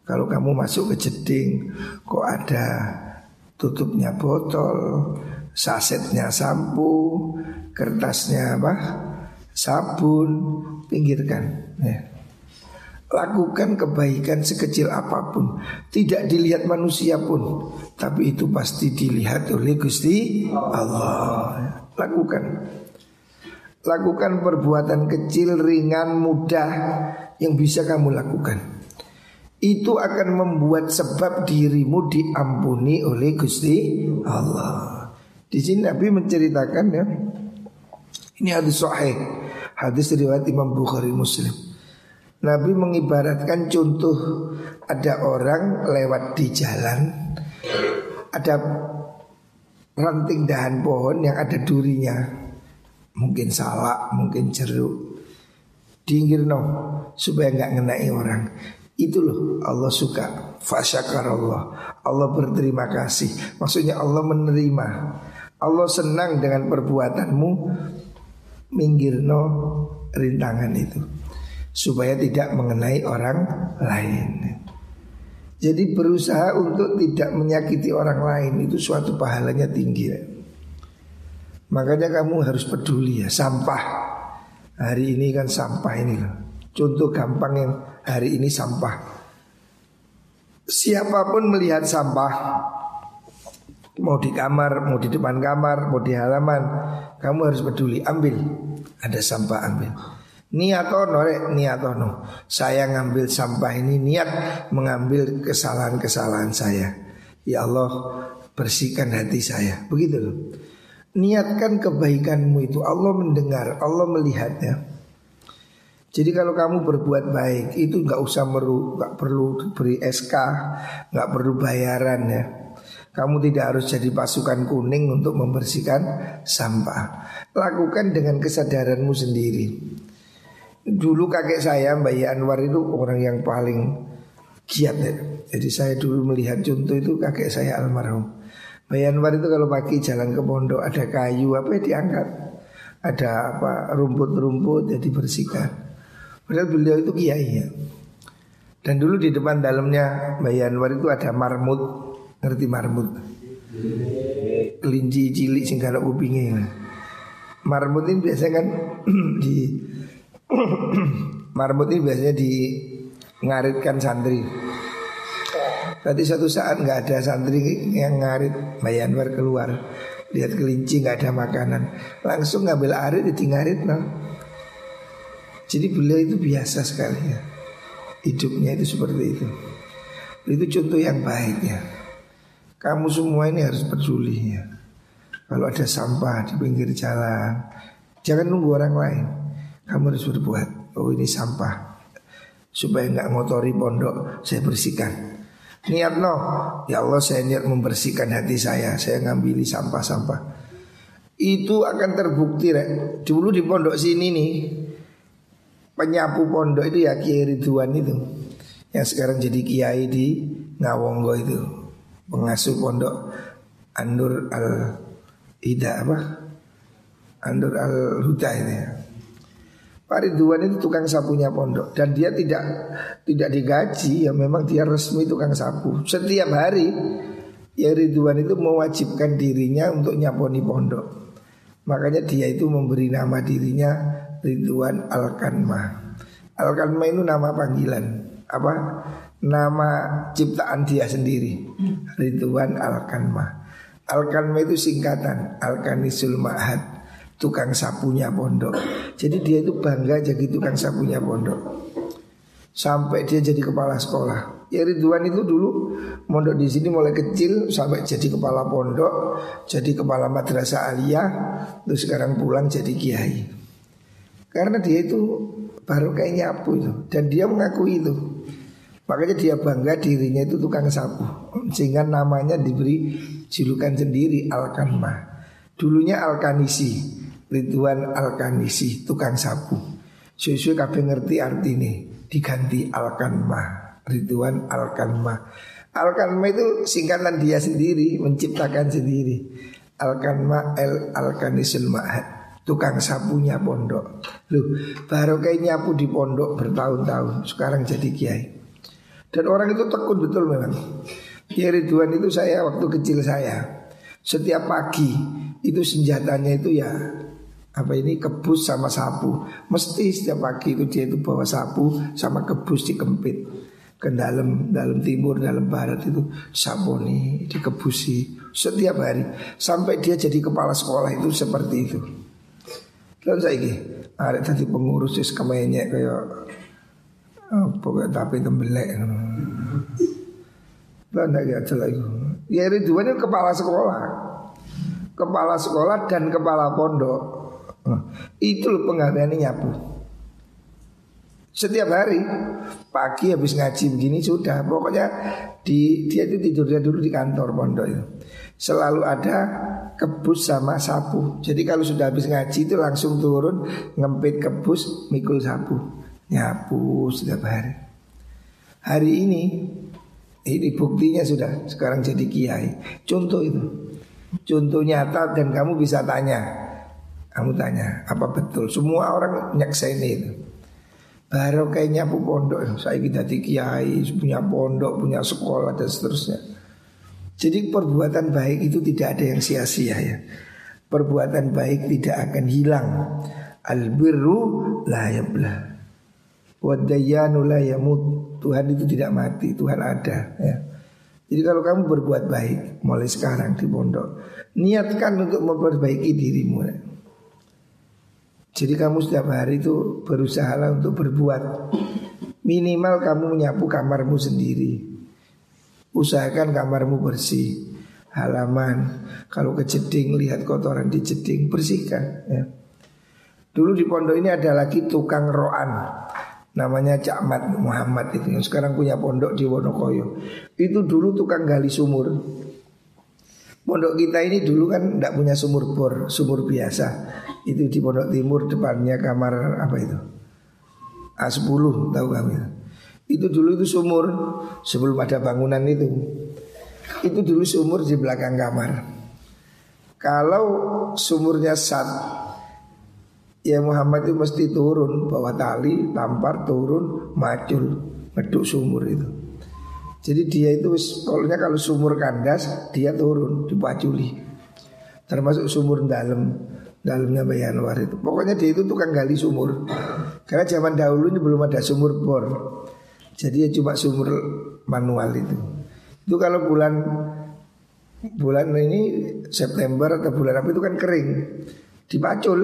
Kalau 0.07 0.23
kamu 0.23 0.55
masuk 0.55 0.95
ke 0.95 1.03
jeding, 1.03 1.75
kok 2.07 2.23
ada 2.23 2.65
tutupnya 3.59 4.15
botol, 4.15 5.19
sasetnya 5.51 6.31
sampo, 6.31 7.35
kertasnya 7.75 8.55
apa? 8.55 8.73
sabun, 9.57 10.29
pinggirkan. 10.87 11.75
Ya. 11.81 11.97
Lakukan 13.07 13.79
kebaikan 13.79 14.43
sekecil 14.43 14.91
apa 14.91 15.31
pun 15.31 15.63
Tidak 15.87 16.27
dilihat 16.27 16.67
manusia 16.67 17.15
pun 17.15 17.71
Tapi 17.95 18.35
itu 18.35 18.51
pasti 18.51 18.91
dilihat 18.91 19.47
oleh 19.55 19.79
Gusti 19.79 20.43
Allah 20.51 21.55
Lakukan 21.95 22.43
Lakukan 23.87 24.43
perbuatan 24.43 25.07
kecil, 25.07 25.55
ringan, 25.55 26.19
mudah 26.19 26.71
Yang 27.39 27.53
bisa 27.55 27.81
kamu 27.87 28.11
lakukan 28.11 28.76
Itu 29.57 29.97
akan 29.97 30.27
membuat 30.37 30.93
sebab 30.93 31.49
dirimu 31.49 32.09
diampuni 32.13 33.01
oleh 33.01 33.33
Gusti 33.33 34.05
Allah 34.21 35.09
Di 35.49 35.57
sini 35.57 35.85
Nabi 35.85 36.13
menceritakan 36.13 36.85
ya 36.93 37.05
Ini 38.37 38.49
hadis 38.53 38.85
sahih 38.85 39.17
Hadis 39.77 40.09
riwayat 40.17 40.41
Imam 40.49 40.73
Bukhari 40.73 41.13
Muslim. 41.13 41.53
Nabi 42.41 42.73
mengibaratkan 42.73 43.69
contoh 43.69 44.17
ada 44.89 45.21
orang 45.21 45.85
lewat 45.85 46.33
di 46.33 46.49
jalan, 46.49 47.13
ada 48.33 48.57
ranting 49.93 50.49
dahan 50.49 50.81
pohon 50.81 51.21
yang 51.21 51.37
ada 51.37 51.61
durinya, 51.61 52.25
mungkin 53.21 53.53
salak, 53.53 54.17
mungkin 54.17 54.49
jeruk, 54.49 55.21
dinggir 56.09 56.41
no 56.41 56.61
supaya 57.13 57.53
nggak 57.53 57.71
ngenai 57.77 58.09
orang. 58.09 58.41
Itu 58.97 59.21
loh 59.21 59.61
Allah 59.61 59.93
suka 59.93 60.57
Fasyakar 60.57 61.25
Allah 61.29 61.61
Allah 62.01 62.27
berterima 62.33 62.89
kasih 62.89 63.61
Maksudnya 63.61 64.01
Allah 64.01 64.25
menerima 64.25 64.87
Allah 65.61 65.87
senang 65.89 66.41
dengan 66.41 66.65
perbuatanmu 66.65 67.49
minggirno 68.73 69.41
rintangan 70.13 70.73
itu 70.73 70.99
supaya 71.77 72.17
tidak 72.17 72.57
mengenai 72.57 73.05
orang 73.05 73.45
lain. 73.77 74.29
Jadi 75.57 75.93
berusaha 75.93 76.57
untuk 76.57 76.97
tidak 76.97 77.33
menyakiti 77.37 77.93
orang 77.93 78.21
lain 78.21 78.53
itu 78.65 78.81
suatu 78.81 79.13
pahalanya 79.13 79.69
tinggi. 79.69 80.05
Ya. 80.09 80.21
Makanya 81.69 82.21
kamu 82.21 82.45
harus 82.45 82.65
peduli 82.65 83.21
ya 83.25 83.29
sampah. 83.29 84.09
Hari 84.77 85.17
ini 85.17 85.33
kan 85.33 85.49
sampah 85.49 85.93
ini 85.97 86.15
loh. 86.17 86.46
Contoh 86.77 87.09
gampang 87.09 87.53
yang 87.57 87.73
hari 88.05 88.37
ini 88.37 88.53
sampah. 88.53 89.17
Siapa 90.67 91.33
pun 91.33 91.49
melihat 91.49 91.87
sampah 91.87 92.33
Mau 93.97 94.21
di 94.21 94.29
kamar, 94.29 94.85
mau 94.85 95.01
di 95.01 95.09
depan 95.09 95.41
kamar, 95.41 95.89
mau 95.89 96.03
di 96.03 96.13
halaman 96.13 96.63
Kamu 97.17 97.39
harus 97.49 97.65
peduli, 97.65 98.03
ambil. 98.05 98.37
Ada 99.01 99.17
sampah 99.17 99.59
ambil. 99.65 99.91
Niatono 100.53 101.19
rek, 101.25 101.49
niatono 101.57 102.21
Saya 102.45 102.85
ngambil 102.93 103.25
sampah 103.25 103.73
ini 103.73 103.97
niat 103.97 104.29
mengambil 104.69 105.41
kesalahan-kesalahan 105.41 106.53
saya. 106.53 106.93
Ya 107.41 107.65
Allah 107.65 107.89
bersihkan 108.53 109.17
hati 109.17 109.41
saya. 109.41 109.89
Begitu 109.89 110.17
loh. 110.21 110.35
Niatkan 111.17 111.81
kebaikanmu 111.81 112.69
itu. 112.69 112.85
Allah 112.85 113.17
mendengar, 113.17 113.81
Allah 113.81 114.05
melihatnya 114.05 114.86
jadi 116.17 116.33
kalau 116.33 116.57
kamu 116.57 116.81
berbuat 116.81 117.29
baik 117.29 117.77
itu 117.77 118.01
nggak 118.01 118.17
usah 118.17 118.49
meru, 118.49 118.97
nggak 118.97 119.21
perlu 119.21 119.69
beri 119.77 120.01
SK, 120.01 120.33
nggak 121.13 121.27
perlu 121.29 121.61
bayaran 121.61 122.21
ya. 122.25 122.43
Kamu 123.13 123.37
tidak 123.37 123.63
harus 123.69 123.85
jadi 123.85 124.09
pasukan 124.09 124.65
kuning 124.65 125.13
untuk 125.13 125.37
membersihkan 125.37 126.01
sampah. 126.41 127.21
Lakukan 127.53 128.17
dengan 128.17 128.41
kesadaranmu 128.41 129.13
sendiri. 129.13 129.65
Dulu 130.89 131.29
kakek 131.29 131.61
saya 131.61 131.93
Mbak 131.93 132.25
Anwar 132.33 132.65
itu 132.65 132.81
orang 132.81 133.21
yang 133.21 133.37
paling 133.45 134.09
giat 134.65 134.97
ya. 134.97 135.13
Jadi 135.53 135.69
saya 135.69 135.93
dulu 136.01 136.33
melihat 136.33 136.65
contoh 136.65 136.97
itu 136.97 137.21
kakek 137.21 137.53
saya 137.53 137.77
almarhum. 137.77 138.41
Mbak 138.89 139.05
Anwar 139.05 139.37
itu 139.37 139.45
kalau 139.53 139.69
pagi 139.69 140.01
jalan 140.01 140.33
ke 140.33 140.41
pondok 140.41 140.81
ada 140.81 141.05
kayu 141.13 141.53
apa 141.53 141.69
ya 141.77 141.81
diangkat. 141.85 142.27
Ada 143.05 143.29
apa 143.53 143.93
rumput-rumput 143.93 144.97
jadi 144.97 145.09
bersihkan. 145.13 145.86
Padahal 146.47 146.67
beliau 146.71 146.95
itu 147.03 147.11
kiai 147.11 147.59
ya. 147.59 147.67
Dan 148.79 149.03
dulu 149.03 149.19
di 149.19 149.35
depan 149.35 149.59
dalamnya 149.59 150.39
Mbak 150.39 150.53
Anwar 150.63 150.95
itu 150.95 151.11
ada 151.11 151.35
marmut. 151.35 151.81
Ngerti 152.39 152.65
marmut? 152.71 153.07
Kelinci 154.79 155.35
cilik 155.35 155.67
sing 155.67 155.77
kada 155.77 155.99
upinge 155.99 156.55
Marmut 157.67 158.07
ini 158.07 158.23
biasanya 158.23 158.63
kan 158.63 158.65
di 159.43 159.75
Marmut 161.59 161.91
ini 161.91 161.99
biasanya 161.99 162.31
di 162.31 162.51
ngaritkan 163.43 163.99
santri. 163.99 164.39
Tadi 165.99 166.21
suatu 166.23 166.47
saat 166.47 166.79
nggak 166.79 166.97
ada 167.03 167.19
santri 167.19 167.59
yang 167.91 168.23
ngarit 168.23 168.79
Mayanwar 168.79 169.35
keluar. 169.35 169.69
Lihat 170.31 170.55
kelinci 170.55 171.03
nggak 171.03 171.19
ada 171.19 171.35
makanan. 171.35 171.81
Langsung 172.23 172.63
ngambil 172.63 172.95
arit 172.95 173.27
ngarit 173.35 173.83
no. 173.83 174.26
Jadi 175.67 175.91
beliau 175.91 176.19
itu 176.23 176.35
biasa 176.39 176.79
sekali 176.87 177.19
ya 177.27 177.39
Hidupnya 178.23 178.75
itu 178.79 178.95
seperti 178.95 179.23
itu 179.35 179.45
Itu 180.47 180.65
contoh 180.79 180.99
yang 180.99 181.21
baik 181.21 181.59
ya 181.63 181.79
kamu 182.77 183.09
semua 183.09 183.49
ini 183.49 183.65
harus 183.65 183.81
peduli 183.89 184.53
ya. 184.53 184.61
Kalau 185.49 185.65
ada 185.65 185.81
sampah 185.89 186.45
di 186.45 186.53
pinggir 186.61 186.93
jalan, 186.93 187.57
jangan 188.21 188.45
nunggu 188.45 188.69
orang 188.69 188.93
lain. 188.93 189.25
Kamu 189.89 190.13
harus 190.13 190.29
berbuat. 190.29 190.93
Oh 190.93 191.09
ini 191.09 191.25
sampah, 191.25 192.05
supaya 192.69 193.09
nggak 193.09 193.29
ngotori 193.33 193.73
pondok, 193.73 194.45
saya 194.45 194.61
bersihkan. 194.61 195.41
Niat 195.87 196.19
no, 196.19 196.35
ya 196.85 197.01
Allah 197.01 197.21
saya 197.23 197.41
niat 197.47 197.65
membersihkan 197.65 198.29
hati 198.29 198.59
saya. 198.61 198.93
Saya 199.01 199.25
ngambil 199.25 199.65
sampah-sampah. 199.65 200.39
Itu 201.37 201.81
akan 201.81 202.13
terbukti 202.13 202.73
rek. 202.75 202.89
Dulu 203.25 203.49
di 203.49 203.61
pondok 203.65 203.97
sini 203.97 204.27
nih, 204.29 204.51
penyapu 205.97 206.45
pondok 206.45 206.85
itu 206.93 207.09
ya 207.09 207.17
Kiai 207.17 207.43
Ridwan 207.57 207.91
itu. 207.97 208.15
Yang 208.95 209.07
sekarang 209.13 209.37
jadi 209.43 209.59
kiai 209.61 210.03
di 210.07 210.27
Ngawonggo 210.79 211.33
itu. 211.35 211.59
Pengasuh 212.27 212.75
pondok 212.79 213.15
Andur 213.97 214.47
Al 214.53 214.95
Ida 215.63 216.05
apa? 216.05 216.17
Andur 217.43 217.73
Al 217.75 218.23
Huda 218.23 218.49
ini 218.57 218.73
ya. 218.73 218.89
Pak 220.07 220.23
Ridwan 220.23 220.63
itu 220.63 220.75
tukang 220.79 221.03
sapunya 221.03 221.51
pondok. 221.51 221.91
Dan 221.91 222.15
dia 222.15 222.31
tidak 222.31 222.63
tidak 223.27 223.49
digaji 223.51 224.25
ya 224.25 224.31
memang 224.31 224.63
dia 224.63 224.87
resmi 224.87 225.27
tukang 225.27 225.51
sapu. 225.51 226.07
Setiap 226.07 226.47
hari 226.55 226.87
ya 227.75 227.91
Ridwan 227.91 228.39
itu 228.39 228.55
mewajibkan 228.55 229.35
dirinya 229.35 229.91
untuk 229.91 230.15
nyaponi 230.15 230.63
pondok. 230.63 231.05
Makanya 231.87 232.23
dia 232.23 232.49
itu 232.49 232.67
memberi 232.67 233.13
nama 233.13 233.39
dirinya 233.43 234.16
Ridwan 234.43 235.09
Al 235.09 235.37
Kanma 235.39 235.81
Al 236.57 236.71
Kanma 236.73 237.03
itu 237.07 237.21
nama 237.21 237.53
panggilan 237.53 238.05
apa 238.47 238.71
nama 239.43 239.89
ciptaan 240.33 240.87
dia 240.87 241.05
sendiri 241.05 241.67
Ridwan 242.17 242.79
Al 242.79 243.05
Kanma 243.05 243.45
Al 244.07 244.31
Kanma 244.31 244.63
itu 244.63 244.79
singkatan 244.79 245.59
Al 245.59 245.83
Kanisul 245.83 246.39
Ma'had 246.39 246.97
tukang 247.37 247.71
sapunya 247.73 248.33
pondok. 248.33 248.73
Jadi 249.15 249.37
dia 249.45 249.61
itu 249.61 249.77
bangga 249.77 250.21
jadi 250.21 250.45
tukang 250.49 250.73
sapunya 250.73 251.21
pondok. 251.21 251.85
Sampai 252.73 253.25
dia 253.25 253.41
jadi 253.41 253.57
kepala 253.57 253.97
sekolah. 253.97 254.69
Ya 254.69 254.83
Ridwan 254.83 255.25
itu 255.25 255.41
dulu 255.47 255.97
mondok 256.27 256.59
di 256.59 256.67
sini 256.67 256.91
mulai 256.91 257.15
kecil 257.15 257.71
sampai 257.71 258.03
jadi 258.03 258.27
kepala 258.27 258.67
pondok, 258.67 259.39
jadi 259.65 259.95
kepala 259.95 260.27
madrasah 260.27 260.91
aliyah, 260.91 261.27
terus 261.87 262.03
sekarang 262.03 262.35
pulang 262.35 262.67
jadi 262.67 262.93
kiai. 262.93 263.56
Karena 264.51 264.79
dia 264.79 265.03
itu 265.03 265.19
baru 265.87 266.11
kayak 266.15 266.33
nyapu 266.35 266.79
itu 266.79 266.91
dan 267.07 267.27
dia 267.31 267.45
mengakui 267.47 267.99
itu. 267.99 268.13
Makanya 269.07 269.35
dia 269.39 269.55
bangga 269.55 269.95
dirinya 270.03 270.43
itu 270.43 270.59
tukang 270.59 270.91
sapu 270.91 271.23
Sehingga 271.71 272.03
namanya 272.03 272.59
diberi 272.59 273.15
julukan 273.47 273.95
sendiri 273.95 274.51
Al-Kanmah 274.51 275.17
Dulunya 275.79 276.19
Al-Kanisi 276.19 277.17
Ridwan 277.47 278.11
Al-Kanisi 278.11 279.07
tukang 279.07 279.39
sapu. 279.39 279.79
Susu 280.35 280.75
kabeh 280.75 280.99
ngerti 280.99 281.39
arti 281.39 281.79
ini 281.79 281.91
diganti 282.27 282.91
Al-Kanmah. 282.91 283.67
Ridwan 284.03 284.67
Al-Kanmah. 284.67 285.37
Al-Kanmah 285.95 286.49
itu 286.51 286.65
singkatan 286.83 287.39
dia 287.39 287.63
sendiri 287.63 288.19
menciptakan 288.19 288.91
sendiri. 288.91 289.47
Al-Kanmah 289.95 290.75
El 290.75 291.15
Al-Kanisul 291.15 291.87
Ma'had 291.87 292.36
tukang 292.67 292.99
sapunya 292.99 293.55
pondok. 293.55 294.19
Loh, 294.51 294.65
baru 295.07 295.39
kayak 295.39 295.63
nyapu 295.63 295.95
di 295.95 296.11
pondok 296.11 296.59
bertahun-tahun, 296.59 297.47
sekarang 297.47 297.87
jadi 297.87 298.09
kiai. 298.11 298.43
Dan 299.31 299.47
orang 299.47 299.71
itu 299.71 299.87
tekun 299.87 300.27
betul 300.27 300.43
memang. 300.51 300.75
Ya 301.55 301.71
Ridwan 301.71 302.11
itu 302.11 302.27
saya 302.27 302.67
waktu 302.67 302.85
kecil 302.99 303.23
saya. 303.23 303.87
Setiap 304.19 304.67
pagi 304.67 305.15
itu 305.63 305.79
senjatanya 305.79 306.59
itu 306.59 306.75
ya 306.75 306.91
apa 307.77 307.93
ini 307.93 308.17
kebus 308.17 308.73
sama 308.73 308.89
sapu 308.89 309.45
mesti 309.69 310.09
setiap 310.09 310.41
pagi 310.41 310.73
itu 310.73 310.89
dia 310.89 311.05
itu 311.05 311.21
bawa 311.21 311.45
sapu 311.45 311.93
sama 312.17 312.41
kebus 312.41 312.89
dikempit 312.89 313.37
ke 314.01 314.09
dalam 314.09 314.73
dalam 314.73 314.97
timur 315.05 315.37
dalam 315.37 315.69
barat 315.69 316.01
itu 316.09 316.25
sabuni 316.49 317.45
dikebusi 317.45 318.49
setiap 318.49 318.97
hari 318.97 319.21
sampai 319.61 320.01
dia 320.01 320.17
jadi 320.17 320.41
kepala 320.41 320.73
sekolah 320.73 321.21
itu 321.21 321.29
seperti 321.29 321.77
itu 321.77 321.99
dan 323.27 323.43
saya 323.43 323.59
ini 323.59 323.75
ada 324.15 324.39
tadi 324.39 324.63
pengurus 324.63 325.19
is 325.19 325.35
kemenya 325.35 325.91
kayak 325.91 326.47
oh, 327.51 327.67
pokoknya 327.83 328.07
tapi 328.15 328.39
tembelek. 328.39 328.95
Dan 331.11 331.35
ada 331.35 331.59
lagi 331.59 331.99
ya 332.47 332.71
Ridwan 332.71 333.19
kepala 333.19 333.51
sekolah. 333.51 333.99
Kepala 335.11 335.59
sekolah 335.59 336.07
dan 336.07 336.31
kepala 336.31 336.71
pondok. 336.77 337.21
Nah, 337.89 338.01
itu 338.39 338.69
loh 338.69 338.87
penggaweannya 338.87 339.35
nyapu. 339.43 339.71
Setiap 341.57 341.89
hari 341.89 342.21
pagi 342.93 343.33
habis 343.33 343.57
ngaji 343.57 343.97
begini 343.97 344.21
sudah. 344.21 344.61
Pokoknya 344.61 345.05
di 345.65 346.05
dia 346.05 346.29
itu 346.29 346.37
tidurnya 346.37 346.79
dulu 346.79 347.01
di 347.01 347.09
kantor 347.09 347.49
pondok 347.57 347.85
itu. 347.89 348.03
Selalu 348.57 349.01
ada 349.05 349.37
kebus 349.95 350.49
sama 350.49 350.81
sapu. 350.81 351.41
Jadi 351.45 351.61
kalau 351.61 351.85
sudah 351.85 352.09
habis 352.09 352.25
ngaji 352.25 352.59
itu 352.65 352.75
langsung 352.77 353.21
turun 353.21 353.65
ngempit 353.93 354.41
kebus, 354.41 355.09
mikul 355.13 355.37
sapu, 355.37 355.77
nyapu 356.33 357.09
setiap 357.13 357.45
hari. 357.45 357.73
Hari 358.81 359.11
ini 359.23 359.43
ini 360.47 360.67
buktinya 360.73 361.21
sudah 361.21 361.69
sekarang 361.69 362.01
jadi 362.01 362.25
kiai. 362.25 362.69
Contoh 363.05 363.45
itu. 363.45 363.61
Contoh 364.43 364.83
nyata 364.83 365.37
dan 365.37 365.55
kamu 365.55 365.79
bisa 365.79 366.03
tanya 366.03 366.67
kamu 367.37 367.53
tanya, 367.53 368.01
apa 368.09 368.33
betul? 368.33 368.65
Semua 368.65 369.13
orang 369.13 369.53
nyakseni 369.53 370.09
itu. 370.09 370.31
Baru 371.29 371.69
kayak 371.69 371.93
nyapu 371.93 372.17
pondok, 372.25 372.81
saya 372.81 372.97
kita 372.97 373.29
kiai, 373.29 374.01
punya 374.17 374.41
pondok, 374.41 375.05
punya 375.05 375.21
sekolah 375.21 375.77
dan 375.77 375.85
seterusnya. 375.85 376.56
Jadi 377.37 377.69
perbuatan 377.69 378.33
baik 378.33 378.65
itu 378.65 378.81
tidak 378.81 379.17
ada 379.17 379.23
yang 379.29 379.41
sia-sia 379.45 379.97
ya. 380.01 380.17
Perbuatan 380.89 381.53
baik 381.53 381.85
tidak 381.85 382.29
akan 382.29 382.45
hilang. 382.49 382.87
Albirru 383.61 384.39
la 384.89 385.13
yablah. 385.13 385.57
Wadayanu. 386.57 387.45
Tuhan 388.37 388.65
itu 388.73 388.85
tidak 388.89 389.13
mati, 389.13 389.53
Tuhan 389.53 389.81
ada 389.81 390.17
ya. 390.41 390.55
Jadi 391.27 391.41
kalau 391.43 391.59
kamu 391.59 391.81
berbuat 391.91 392.23
baik 392.31 392.59
mulai 392.87 393.09
sekarang 393.09 393.59
di 393.59 393.67
pondok, 393.67 394.23
niatkan 394.55 395.27
untuk 395.27 395.43
memperbaiki 395.43 396.15
dirimu. 396.15 396.63
Jadi 398.55 398.73
kamu 398.73 398.97
setiap 399.03 399.27
hari 399.29 399.59
itu 399.59 400.01
berusaha 400.07 400.55
untuk 400.71 400.95
berbuat 400.97 401.43
Minimal 402.47 403.03
kamu 403.03 403.35
menyapu 403.35 403.67
kamarmu 403.67 404.15
sendiri 404.15 404.96
Usahakan 405.97 406.53
kamarmu 406.53 407.01
bersih 407.01 407.73
Halaman 408.13 409.09
Kalau 409.33 409.57
kejeding 409.57 410.13
lihat 410.13 410.45
kotoran 410.45 410.93
di 410.93 411.01
jeding 411.01 411.49
Bersihkan 411.49 412.03
ya. 412.29 412.43
Dulu 413.49 413.73
di 413.73 413.89
pondok 413.89 414.13
ini 414.13 414.29
ada 414.29 414.53
lagi 414.53 414.85
tukang 414.85 415.33
roan 415.33 415.69
Namanya 416.53 417.01
Cak 417.01 417.25
Mat 417.25 417.49
Muhammad 417.57 418.13
itu 418.13 418.29
Yang 418.29 418.53
sekarang 418.53 418.77
punya 418.77 419.01
pondok 419.01 419.33
di 419.33 419.49
Wonokoyo 419.49 420.21
Itu 420.53 420.85
dulu 420.85 421.17
tukang 421.17 421.49
gali 421.49 421.69
sumur 421.69 422.13
Pondok 423.67 423.99
kita 423.99 424.23
ini 424.23 424.47
dulu 424.47 424.71
kan 424.71 424.95
tidak 424.95 425.11
punya 425.19 425.35
sumur 425.35 425.75
bor, 425.75 426.07
sumur 426.07 426.47
biasa. 426.47 426.87
Itu 427.43 427.67
di 427.67 427.83
Pondok 427.83 428.07
Timur 428.15 428.47
depannya 428.47 428.95
kamar 428.95 429.59
apa 429.59 429.75
itu? 429.75 429.97
A10 431.19 431.91
tahu 431.91 432.07
kami. 432.07 432.56
Itu 433.07 433.31
dulu 433.31 433.55
itu 433.55 433.79
sumur 433.79 434.05
sebelum 434.67 434.99
ada 434.99 435.23
bangunan 435.23 435.63
itu. 435.63 435.87
Itu 437.03 437.23
dulu 437.23 437.43
sumur 437.47 437.87
di 437.87 437.95
belakang 437.95 438.35
kamar. 438.35 438.71
Kalau 439.97 440.45
sumurnya 440.93 441.57
sat 441.57 441.87
Ya 443.47 443.63
Muhammad 443.63 444.03
itu 444.03 444.11
mesti 444.11 444.51
turun 444.51 445.07
bawa 445.07 445.31
tali, 445.39 445.95
tampar, 445.95 446.43
turun, 446.43 447.15
macul, 447.15 447.79
ngeduk 448.11 448.43
sumur 448.43 448.83
itu. 448.83 449.07
Jadi 450.03 450.21
dia 450.27 450.51
itu 450.59 450.67
pokoknya 451.07 451.39
kalau 451.39 451.55
sumur 451.55 451.95
kandas 451.95 452.71
dia 452.75 452.91
turun 452.91 453.47
dipaculi. 453.47 454.19
Termasuk 455.07 455.47
sumur 455.47 455.87
dalam 455.87 456.35
dalamnya 456.83 457.23
Bayan 457.23 457.63
Anwar 457.63 457.79
itu. 457.79 457.95
Pokoknya 457.95 458.35
dia 458.35 458.51
itu 458.51 458.67
tukang 458.67 458.91
gali 458.91 459.15
sumur. 459.15 459.63
Karena 460.27 460.43
zaman 460.43 460.75
dahulu 460.75 461.07
ini 461.07 461.19
belum 461.23 461.47
ada 461.47 461.63
sumur 461.63 462.03
bor. 462.03 462.23
Jadi 463.17 463.37
ya 463.43 463.49
cuma 463.49 463.73
sumur 463.73 464.09
manual 464.69 465.09
itu. 465.17 465.37
Itu 466.05 466.15
kalau 466.21 466.45
bulan 466.45 466.73
bulan 468.13 468.53
ini 468.53 468.81
September 469.33 469.97
atau 469.97 470.13
bulan 470.13 470.37
apa 470.37 470.53
itu 470.53 470.61
kan 470.61 470.77
kering. 470.77 471.07
Dipacul, 471.89 472.39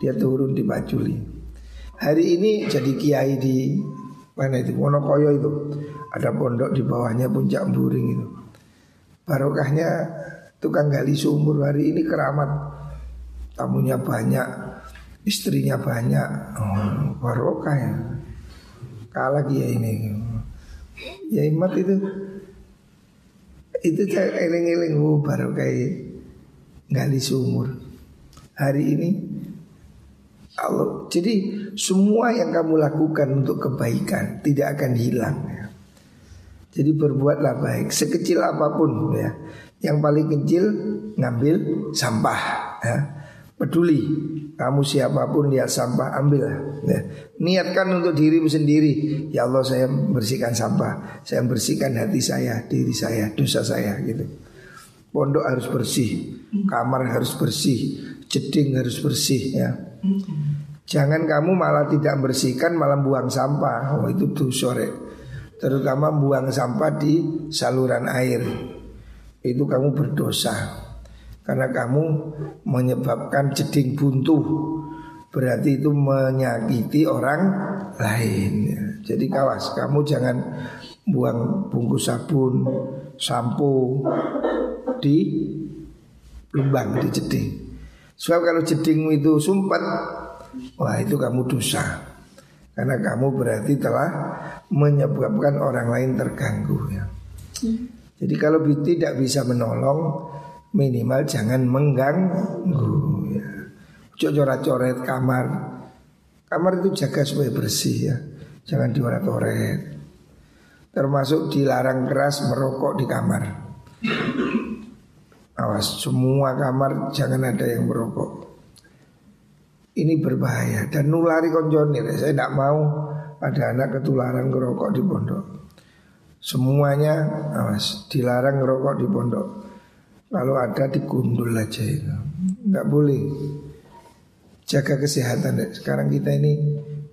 dia 0.00 0.16
turun 0.16 0.56
dipaculi. 0.56 1.20
Hari 2.00 2.24
ini 2.40 2.64
jadi 2.64 2.92
kiai 2.96 3.36
di 3.36 3.76
mana 4.34 4.58
itu 4.58 4.72
Wonokoyo 4.74 5.30
itu 5.36 5.50
ada 6.10 6.32
pondok 6.32 6.72
di 6.72 6.82
bawahnya 6.82 7.28
puncak 7.28 7.68
buring 7.70 8.06
itu. 8.16 8.26
Barokahnya 9.28 9.88
tukang 10.58 10.88
gali 10.88 11.12
sumur 11.12 11.60
hari 11.60 11.92
ini 11.92 12.02
keramat. 12.08 12.72
Tamunya 13.54 14.00
banyak, 14.00 14.46
istrinya 15.28 15.78
banyak. 15.78 16.28
Oh, 16.58 17.14
barokah 17.22 17.76
ya. 17.78 18.13
Kalah 19.14 19.46
dia 19.46 19.70
ini. 19.70 20.10
Ya 21.30 21.46
imat 21.46 21.70
itu 21.78 21.94
itu 23.84 24.02
saya 24.10 24.32
eling-eling 24.48 24.98
oh, 24.98 25.22
baru 25.22 25.54
kayak 25.54 26.18
gali 26.90 27.20
sumur. 27.22 27.70
Hari 28.58 28.82
ini 28.82 29.10
Allah. 30.58 31.10
Jadi 31.10 31.34
semua 31.74 32.30
yang 32.30 32.54
kamu 32.54 32.78
lakukan 32.78 33.28
untuk 33.42 33.58
kebaikan 33.58 34.42
tidak 34.42 34.78
akan 34.78 34.92
hilang. 34.94 35.36
Ya. 35.50 35.66
Jadi 36.74 36.90
berbuatlah 36.94 37.62
baik 37.62 37.94
sekecil 37.94 38.42
apa 38.42 38.74
pun 38.74 39.14
ya. 39.14 39.30
Yang 39.82 39.96
paling 40.00 40.26
kecil 40.30 40.64
ngambil 41.18 41.54
sampah 41.94 42.42
ya. 42.82 42.98
Peduli 43.54 44.00
kamu 44.54 44.86
siapa 44.86 45.26
pun 45.34 45.50
lihat 45.50 45.66
sampah 45.66 46.14
ambil. 46.22 46.46
Ya. 46.86 47.00
Niatkan 47.42 47.90
untuk 47.90 48.14
dirimu 48.14 48.46
sendiri. 48.46 49.26
Ya 49.34 49.50
Allah 49.50 49.66
saya 49.66 49.90
bersihkan 49.90 50.54
sampah. 50.54 51.22
Saya 51.26 51.42
bersihkan 51.42 51.90
hati 51.98 52.22
saya, 52.22 52.62
diri 52.70 52.94
saya, 52.94 53.34
dosa 53.34 53.66
saya 53.66 53.98
gitu. 54.06 54.22
Pondok 55.10 55.42
harus 55.42 55.66
bersih. 55.66 56.38
Kamar 56.70 57.10
harus 57.10 57.34
bersih. 57.34 57.98
Jeding 58.30 58.78
harus 58.78 59.02
bersih 59.02 59.42
ya. 59.58 59.70
Jangan 60.86 61.26
kamu 61.26 61.50
malah 61.56 61.90
tidak 61.90 62.14
bersihkan 62.22 62.78
malah 62.78 62.98
buang 63.02 63.26
sampah. 63.26 63.98
Oh 63.98 64.06
itu 64.06 64.30
tuh 64.36 64.54
sore 64.54 64.88
Terutama 65.58 66.12
buang 66.12 66.52
sampah 66.52 66.92
di 66.94 67.14
saluran 67.50 68.06
air. 68.06 68.42
Itu 69.42 69.66
kamu 69.66 69.96
berdosa 69.96 70.83
karena 71.44 71.68
kamu 71.68 72.04
menyebabkan 72.64 73.52
jeding 73.52 73.94
buntu 73.94 74.36
Berarti 75.34 75.82
itu 75.82 75.90
menyakiti 75.90 77.10
orang 77.10 77.42
lain. 77.98 78.70
Jadi 79.02 79.26
kawas 79.26 79.74
kamu 79.74 80.06
jangan 80.06 80.36
buang 81.10 81.68
bungkus 81.68 82.06
sabun 82.06 82.64
Sampo 83.18 84.00
di 85.02 85.44
lubang 86.54 86.96
di 87.02 87.08
jeding 87.12 87.48
Sebab 88.14 88.40
kalau 88.40 88.62
jedingmu 88.64 89.10
itu 89.12 89.36
sumpet 89.36 89.82
Wah 90.80 90.96
itu 91.02 91.18
kamu 91.18 91.44
dosa 91.44 91.82
Karena 92.72 92.96
kamu 92.98 93.26
berarti 93.36 93.74
telah 93.76 94.08
menyebabkan 94.72 95.60
orang 95.62 95.94
lain 95.94 96.10
terganggu 96.18 96.78
ya. 96.90 97.04
Jadi 98.18 98.34
kalau 98.34 98.66
tidak 98.82 99.14
bisa 99.14 99.46
menolong 99.46 100.33
minimal 100.74 101.22
jangan 101.24 101.62
mengganggu 101.64 102.94
ya. 103.30 103.48
Coret-coret 104.18 104.98
kamar. 105.06 105.46
Kamar 106.50 106.72
itu 106.82 106.90
jaga 106.92 107.22
supaya 107.22 107.50
bersih 107.54 107.96
ya. 108.10 108.16
Jangan 108.64 108.90
dioret-oret 108.90 109.80
Termasuk 110.94 111.50
dilarang 111.50 112.06
keras 112.06 112.46
merokok 112.46 112.92
di 112.98 113.04
kamar. 113.06 113.42
Awas 115.54 116.02
semua 116.02 116.54
kamar 116.58 117.14
jangan 117.14 117.50
ada 117.50 117.66
yang 117.66 117.86
merokok. 117.86 118.42
Ini 119.94 120.18
berbahaya. 120.18 120.90
Dan 120.90 121.06
nulari 121.06 121.54
konjonir 121.54 122.02
Saya 122.18 122.34
tidak 122.34 122.50
mau 122.58 122.78
ada 123.38 123.62
anak 123.70 123.98
ketularan 123.98 124.50
ngerokok 124.50 124.90
di 124.90 125.02
pondok. 125.02 125.44
Semuanya 126.42 127.14
awas 127.54 128.06
dilarang 128.10 128.58
ngerokok 128.58 128.94
di 128.98 129.06
pondok 129.06 129.63
kalau 130.34 130.58
ada 130.58 130.90
dikundul 130.90 131.54
aja 131.54 131.86
itu. 131.86 132.10
Nggak 132.66 132.86
boleh. 132.90 133.22
Jaga 134.66 134.98
kesehatan. 134.98 135.62
Sekarang 135.70 136.10
kita 136.10 136.34
ini 136.34 136.58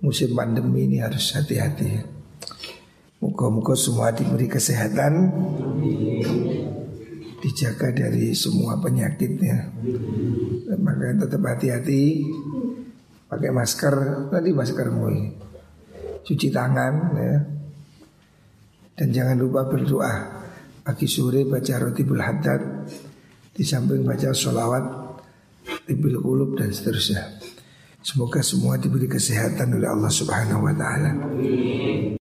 musim 0.02 0.34
pandemi 0.34 0.90
ini 0.90 0.98
harus 0.98 1.30
hati-hati. 1.30 2.02
Muka-muka 3.22 3.78
semua 3.78 4.10
diberi 4.10 4.50
kesehatan. 4.50 5.30
Dijaga 7.38 7.94
dari 7.94 8.34
semua 8.34 8.82
penyakitnya. 8.82 9.70
Makanya 10.82 11.22
tetap 11.22 11.46
hati-hati. 11.46 12.26
Pakai 13.30 13.54
masker. 13.54 13.94
Tadi 14.34 14.50
maskermu 14.50 15.04
ini 15.14 15.24
Cuci 16.26 16.50
tangan 16.50 16.94
ya. 17.14 17.38
Dan 18.98 19.08
jangan 19.14 19.38
lupa 19.38 19.62
berdoa. 19.70 20.42
Pagi 20.82 21.06
sore 21.06 21.46
baca 21.46 21.78
roti 21.78 22.02
haddad 22.02 22.62
di 23.52 23.64
samping 23.64 24.02
baca 24.04 24.32
sholawat 24.32 25.02
Tibil 25.62 26.18
kulub 26.18 26.58
dan 26.58 26.74
seterusnya. 26.74 27.38
Semoga 28.02 28.42
semua 28.42 28.74
diberi 28.82 29.06
kesehatan 29.06 29.78
oleh 29.78 29.86
Allah 29.86 30.10
subhanahu 30.10 30.66
wa 30.66 30.74
ta'ala 30.74 31.10